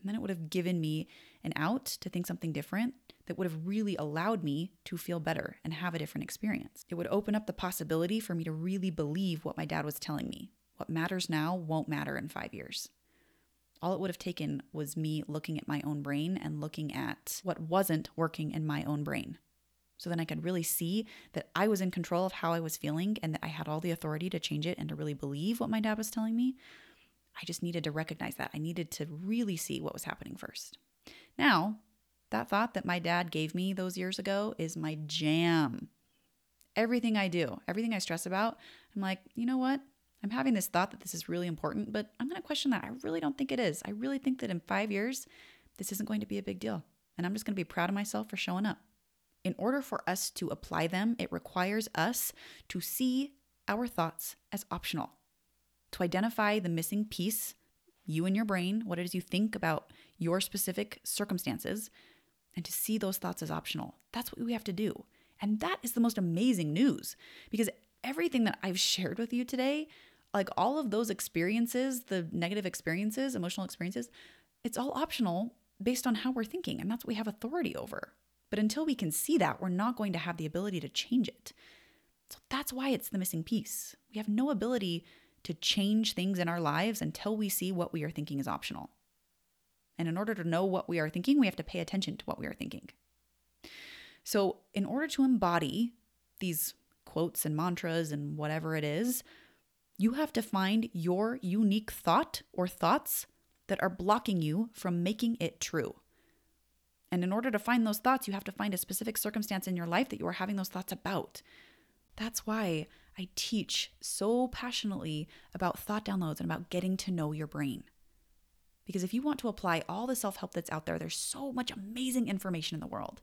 And 0.00 0.08
then 0.08 0.16
it 0.16 0.20
would 0.20 0.30
have 0.30 0.50
given 0.50 0.80
me 0.80 1.06
an 1.44 1.52
out 1.54 1.84
to 1.84 2.08
think 2.08 2.26
something 2.26 2.52
different 2.52 2.94
that 3.26 3.38
would 3.38 3.44
have 3.44 3.68
really 3.68 3.94
allowed 3.94 4.42
me 4.42 4.72
to 4.86 4.98
feel 4.98 5.20
better 5.20 5.58
and 5.62 5.72
have 5.72 5.94
a 5.94 5.98
different 6.00 6.24
experience. 6.24 6.84
It 6.88 6.96
would 6.96 7.06
open 7.06 7.36
up 7.36 7.46
the 7.46 7.52
possibility 7.52 8.18
for 8.18 8.34
me 8.34 8.42
to 8.42 8.50
really 8.50 8.90
believe 8.90 9.44
what 9.44 9.56
my 9.56 9.64
dad 9.64 9.84
was 9.84 10.00
telling 10.00 10.28
me. 10.28 10.50
What 10.76 10.90
matters 10.90 11.30
now 11.30 11.54
won't 11.54 11.88
matter 11.88 12.16
in 12.16 12.28
five 12.28 12.52
years. 12.52 12.88
All 13.80 13.94
it 13.94 14.00
would 14.00 14.10
have 14.10 14.18
taken 14.18 14.64
was 14.72 14.96
me 14.96 15.22
looking 15.28 15.56
at 15.56 15.68
my 15.68 15.82
own 15.84 16.02
brain 16.02 16.36
and 16.36 16.60
looking 16.60 16.92
at 16.92 17.40
what 17.44 17.60
wasn't 17.60 18.10
working 18.16 18.50
in 18.50 18.66
my 18.66 18.82
own 18.82 19.04
brain. 19.04 19.38
So 20.00 20.08
then 20.08 20.18
I 20.18 20.24
could 20.24 20.44
really 20.44 20.62
see 20.62 21.04
that 21.34 21.50
I 21.54 21.68
was 21.68 21.82
in 21.82 21.90
control 21.90 22.24
of 22.24 22.32
how 22.32 22.54
I 22.54 22.60
was 22.60 22.78
feeling 22.78 23.18
and 23.22 23.34
that 23.34 23.44
I 23.44 23.48
had 23.48 23.68
all 23.68 23.80
the 23.80 23.90
authority 23.90 24.30
to 24.30 24.40
change 24.40 24.66
it 24.66 24.78
and 24.78 24.88
to 24.88 24.94
really 24.94 25.12
believe 25.12 25.60
what 25.60 25.68
my 25.68 25.78
dad 25.78 25.98
was 25.98 26.10
telling 26.10 26.34
me. 26.34 26.56
I 27.36 27.44
just 27.44 27.62
needed 27.62 27.84
to 27.84 27.90
recognize 27.90 28.36
that. 28.36 28.50
I 28.54 28.58
needed 28.58 28.90
to 28.92 29.06
really 29.10 29.58
see 29.58 29.78
what 29.78 29.92
was 29.92 30.04
happening 30.04 30.36
first. 30.36 30.78
Now, 31.36 31.80
that 32.30 32.48
thought 32.48 32.72
that 32.72 32.86
my 32.86 32.98
dad 32.98 33.30
gave 33.30 33.54
me 33.54 33.74
those 33.74 33.98
years 33.98 34.18
ago 34.18 34.54
is 34.56 34.74
my 34.74 34.96
jam. 35.06 35.88
Everything 36.76 37.18
I 37.18 37.28
do, 37.28 37.60
everything 37.68 37.92
I 37.92 37.98
stress 37.98 38.24
about, 38.24 38.56
I'm 38.96 39.02
like, 39.02 39.18
you 39.34 39.44
know 39.44 39.58
what? 39.58 39.82
I'm 40.24 40.30
having 40.30 40.54
this 40.54 40.68
thought 40.68 40.92
that 40.92 41.00
this 41.00 41.12
is 41.12 41.28
really 41.28 41.46
important, 41.46 41.92
but 41.92 42.10
I'm 42.18 42.26
going 42.26 42.40
to 42.40 42.46
question 42.46 42.70
that. 42.70 42.84
I 42.84 42.90
really 43.02 43.20
don't 43.20 43.36
think 43.36 43.52
it 43.52 43.60
is. 43.60 43.82
I 43.84 43.90
really 43.90 44.18
think 44.18 44.40
that 44.40 44.50
in 44.50 44.60
five 44.60 44.90
years, 44.90 45.26
this 45.76 45.92
isn't 45.92 46.08
going 46.08 46.20
to 46.20 46.26
be 46.26 46.38
a 46.38 46.42
big 46.42 46.58
deal. 46.58 46.82
And 47.18 47.26
I'm 47.26 47.34
just 47.34 47.44
going 47.44 47.54
to 47.54 47.60
be 47.60 47.64
proud 47.64 47.90
of 47.90 47.94
myself 47.94 48.30
for 48.30 48.38
showing 48.38 48.64
up. 48.64 48.78
In 49.44 49.54
order 49.58 49.80
for 49.80 50.02
us 50.06 50.30
to 50.32 50.48
apply 50.48 50.86
them, 50.86 51.16
it 51.18 51.32
requires 51.32 51.88
us 51.94 52.32
to 52.68 52.80
see 52.80 53.32
our 53.68 53.86
thoughts 53.86 54.36
as 54.52 54.66
optional 54.70 55.10
to 55.92 56.02
identify 56.02 56.58
the 56.58 56.68
missing 56.68 57.04
piece, 57.04 57.54
you 58.04 58.26
and 58.26 58.34
your 58.34 58.44
brain, 58.44 58.82
what 58.84 58.98
it 58.98 59.04
is 59.04 59.14
you 59.14 59.20
think 59.20 59.54
about 59.54 59.92
your 60.18 60.40
specific 60.40 61.00
circumstances, 61.04 61.90
and 62.56 62.64
to 62.64 62.72
see 62.72 62.98
those 62.98 63.18
thoughts 63.18 63.42
as 63.42 63.50
optional. 63.50 63.96
That's 64.12 64.32
what 64.32 64.44
we 64.44 64.52
have 64.52 64.64
to 64.64 64.72
do. 64.72 65.04
And 65.40 65.60
that 65.60 65.78
is 65.82 65.92
the 65.92 66.00
most 66.00 66.18
amazing 66.18 66.72
news 66.72 67.16
because 67.50 67.70
everything 68.04 68.44
that 68.44 68.58
I've 68.62 68.78
shared 68.92 69.18
with 69.18 69.32
you 69.32 69.44
today, 69.44 69.88
like 70.34 70.48
all 70.56 70.78
of 70.78 70.90
those 70.90 71.10
experiences, 71.10 72.04
the 72.04 72.28
negative 72.32 72.66
experiences, 72.66 73.34
emotional 73.34 73.64
experiences, 73.64 74.10
it's 74.64 74.78
all 74.78 74.92
optional 74.94 75.54
based 75.82 76.06
on 76.06 76.16
how 76.16 76.30
we're 76.30 76.44
thinking. 76.44 76.80
And 76.80 76.90
that's 76.90 77.04
what 77.04 77.08
we 77.08 77.14
have 77.14 77.28
authority 77.28 77.74
over. 77.74 78.12
But 78.50 78.58
until 78.58 78.84
we 78.84 78.94
can 78.94 79.12
see 79.12 79.38
that, 79.38 79.60
we're 79.60 79.68
not 79.68 79.96
going 79.96 80.12
to 80.12 80.18
have 80.18 80.36
the 80.36 80.46
ability 80.46 80.80
to 80.80 80.88
change 80.88 81.28
it. 81.28 81.52
So 82.30 82.38
that's 82.48 82.72
why 82.72 82.90
it's 82.90 83.08
the 83.08 83.18
missing 83.18 83.42
piece. 83.42 83.96
We 84.12 84.18
have 84.18 84.28
no 84.28 84.50
ability 84.50 85.04
to 85.44 85.54
change 85.54 86.12
things 86.12 86.38
in 86.38 86.48
our 86.48 86.60
lives 86.60 87.00
until 87.00 87.36
we 87.36 87.48
see 87.48 87.72
what 87.72 87.92
we 87.92 88.02
are 88.04 88.10
thinking 88.10 88.38
is 88.38 88.48
optional. 88.48 88.90
And 89.98 90.08
in 90.08 90.16
order 90.16 90.34
to 90.34 90.48
know 90.48 90.64
what 90.64 90.88
we 90.88 90.98
are 90.98 91.08
thinking, 91.08 91.38
we 91.38 91.46
have 91.46 91.56
to 91.56 91.64
pay 91.64 91.80
attention 91.80 92.16
to 92.16 92.24
what 92.24 92.38
we 92.38 92.46
are 92.46 92.54
thinking. 92.54 92.88
So, 94.24 94.58
in 94.74 94.84
order 94.84 95.06
to 95.08 95.24
embody 95.24 95.92
these 96.40 96.74
quotes 97.04 97.44
and 97.44 97.56
mantras 97.56 98.12
and 98.12 98.36
whatever 98.36 98.76
it 98.76 98.84
is, 98.84 99.22
you 99.98 100.12
have 100.12 100.32
to 100.34 100.42
find 100.42 100.88
your 100.92 101.38
unique 101.42 101.90
thought 101.90 102.42
or 102.52 102.66
thoughts 102.66 103.26
that 103.68 103.82
are 103.82 103.90
blocking 103.90 104.40
you 104.40 104.70
from 104.72 105.02
making 105.02 105.36
it 105.40 105.60
true. 105.60 105.96
And 107.12 107.24
in 107.24 107.32
order 107.32 107.50
to 107.50 107.58
find 107.58 107.86
those 107.86 107.98
thoughts, 107.98 108.28
you 108.28 108.34
have 108.34 108.44
to 108.44 108.52
find 108.52 108.72
a 108.72 108.78
specific 108.78 109.18
circumstance 109.18 109.66
in 109.66 109.76
your 109.76 109.86
life 109.86 110.08
that 110.10 110.20
you 110.20 110.26
are 110.26 110.32
having 110.32 110.56
those 110.56 110.68
thoughts 110.68 110.92
about. 110.92 111.42
That's 112.16 112.46
why 112.46 112.86
I 113.18 113.28
teach 113.34 113.92
so 114.00 114.48
passionately 114.48 115.28
about 115.54 115.78
thought 115.78 116.04
downloads 116.04 116.40
and 116.40 116.50
about 116.50 116.70
getting 116.70 116.96
to 116.98 117.10
know 117.10 117.32
your 117.32 117.46
brain. 117.46 117.84
Because 118.86 119.04
if 119.04 119.14
you 119.14 119.22
want 119.22 119.38
to 119.40 119.48
apply 119.48 119.82
all 119.88 120.06
the 120.06 120.16
self 120.16 120.36
help 120.36 120.52
that's 120.52 120.70
out 120.70 120.86
there, 120.86 120.98
there's 120.98 121.16
so 121.16 121.52
much 121.52 121.70
amazing 121.70 122.28
information 122.28 122.76
in 122.76 122.80
the 122.80 122.86
world. 122.86 123.20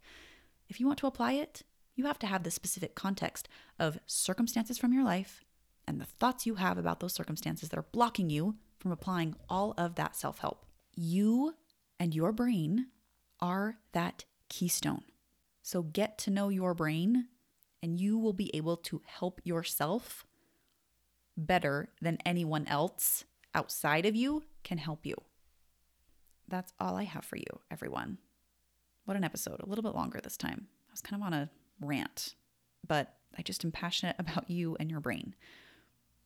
If 0.69 0.79
you 0.79 0.87
want 0.87 0.99
to 0.99 1.07
apply 1.07 1.33
it, 1.33 1.63
you 1.95 2.05
have 2.05 2.19
to 2.19 2.27
have 2.27 2.43
the 2.43 2.51
specific 2.51 2.95
context 2.95 3.47
of 3.79 3.99
circumstances 4.05 4.77
from 4.77 4.93
your 4.93 5.03
life 5.03 5.43
and 5.87 5.99
the 5.99 6.05
thoughts 6.05 6.45
you 6.45 6.55
have 6.55 6.77
about 6.77 6.99
those 6.99 7.13
circumstances 7.13 7.69
that 7.69 7.79
are 7.79 7.85
blocking 7.91 8.29
you 8.29 8.55
from 8.79 8.91
applying 8.91 9.35
all 9.49 9.73
of 9.77 9.95
that 9.95 10.15
self 10.15 10.39
help. 10.39 10.65
You 10.95 11.55
and 11.99 12.13
your 12.13 12.31
brain 12.31 12.87
are 13.39 13.77
that 13.93 14.25
keystone. 14.49 15.03
So 15.61 15.83
get 15.83 16.17
to 16.19 16.31
know 16.31 16.49
your 16.49 16.73
brain 16.73 17.27
and 17.83 17.99
you 17.99 18.17
will 18.17 18.33
be 18.33 18.55
able 18.55 18.77
to 18.77 19.01
help 19.05 19.41
yourself 19.43 20.25
better 21.35 21.89
than 22.01 22.17
anyone 22.25 22.65
else 22.67 23.25
outside 23.53 24.05
of 24.05 24.15
you 24.15 24.43
can 24.63 24.77
help 24.77 25.05
you. 25.05 25.15
That's 26.47 26.73
all 26.79 26.95
I 26.95 27.03
have 27.03 27.25
for 27.25 27.37
you, 27.37 27.59
everyone. 27.69 28.17
What 29.05 29.17
an 29.17 29.23
episode. 29.23 29.59
A 29.61 29.65
little 29.65 29.83
bit 29.83 29.95
longer 29.95 30.19
this 30.21 30.37
time. 30.37 30.67
I 30.89 30.91
was 30.91 31.01
kind 31.01 31.21
of 31.21 31.25
on 31.25 31.33
a 31.33 31.49
rant, 31.81 32.35
but 32.87 33.13
I 33.37 33.41
just 33.41 33.63
am 33.63 33.71
passionate 33.71 34.15
about 34.19 34.49
you 34.49 34.75
and 34.79 34.89
your 34.89 34.99
brain. 34.99 35.35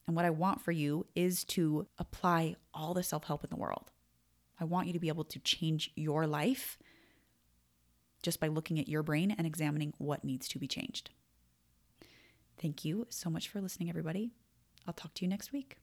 And 0.08 0.16
what 0.16 0.26
I 0.26 0.30
want 0.30 0.62
for 0.62 0.72
you 0.72 1.06
is 1.16 1.44
to 1.46 1.88
apply 1.98 2.56
all 2.74 2.94
the 2.94 3.04
self 3.04 3.26
help 3.26 3.44
in 3.44 3.50
the 3.50 3.56
world. 3.56 3.92
I 4.60 4.66
want 4.66 4.88
you 4.88 4.94
to 4.94 5.00
be 5.00 5.08
able 5.08 5.24
to 5.26 5.40
change 5.40 5.92
your 5.96 6.28
life 6.28 6.78
just 8.22 8.40
by 8.40 8.48
looking 8.48 8.80
at 8.80 8.88
your 8.88 9.04
brain 9.04 9.32
and 9.32 9.48
examining 9.48 9.94
what 9.98 10.24
needs 10.24 10.48
to 10.50 10.60
be 10.60 10.68
changed. 10.68 11.10
Thank 12.62 12.86
you 12.86 13.08
so 13.10 13.30
much 13.30 13.50
for 13.50 13.60
listening, 13.62 13.90
everybody. 13.90 14.32
I'll 14.88 14.94
talk 14.94 15.14
to 15.16 15.26
you 15.26 15.30
next 15.30 15.52
week. 15.52 15.81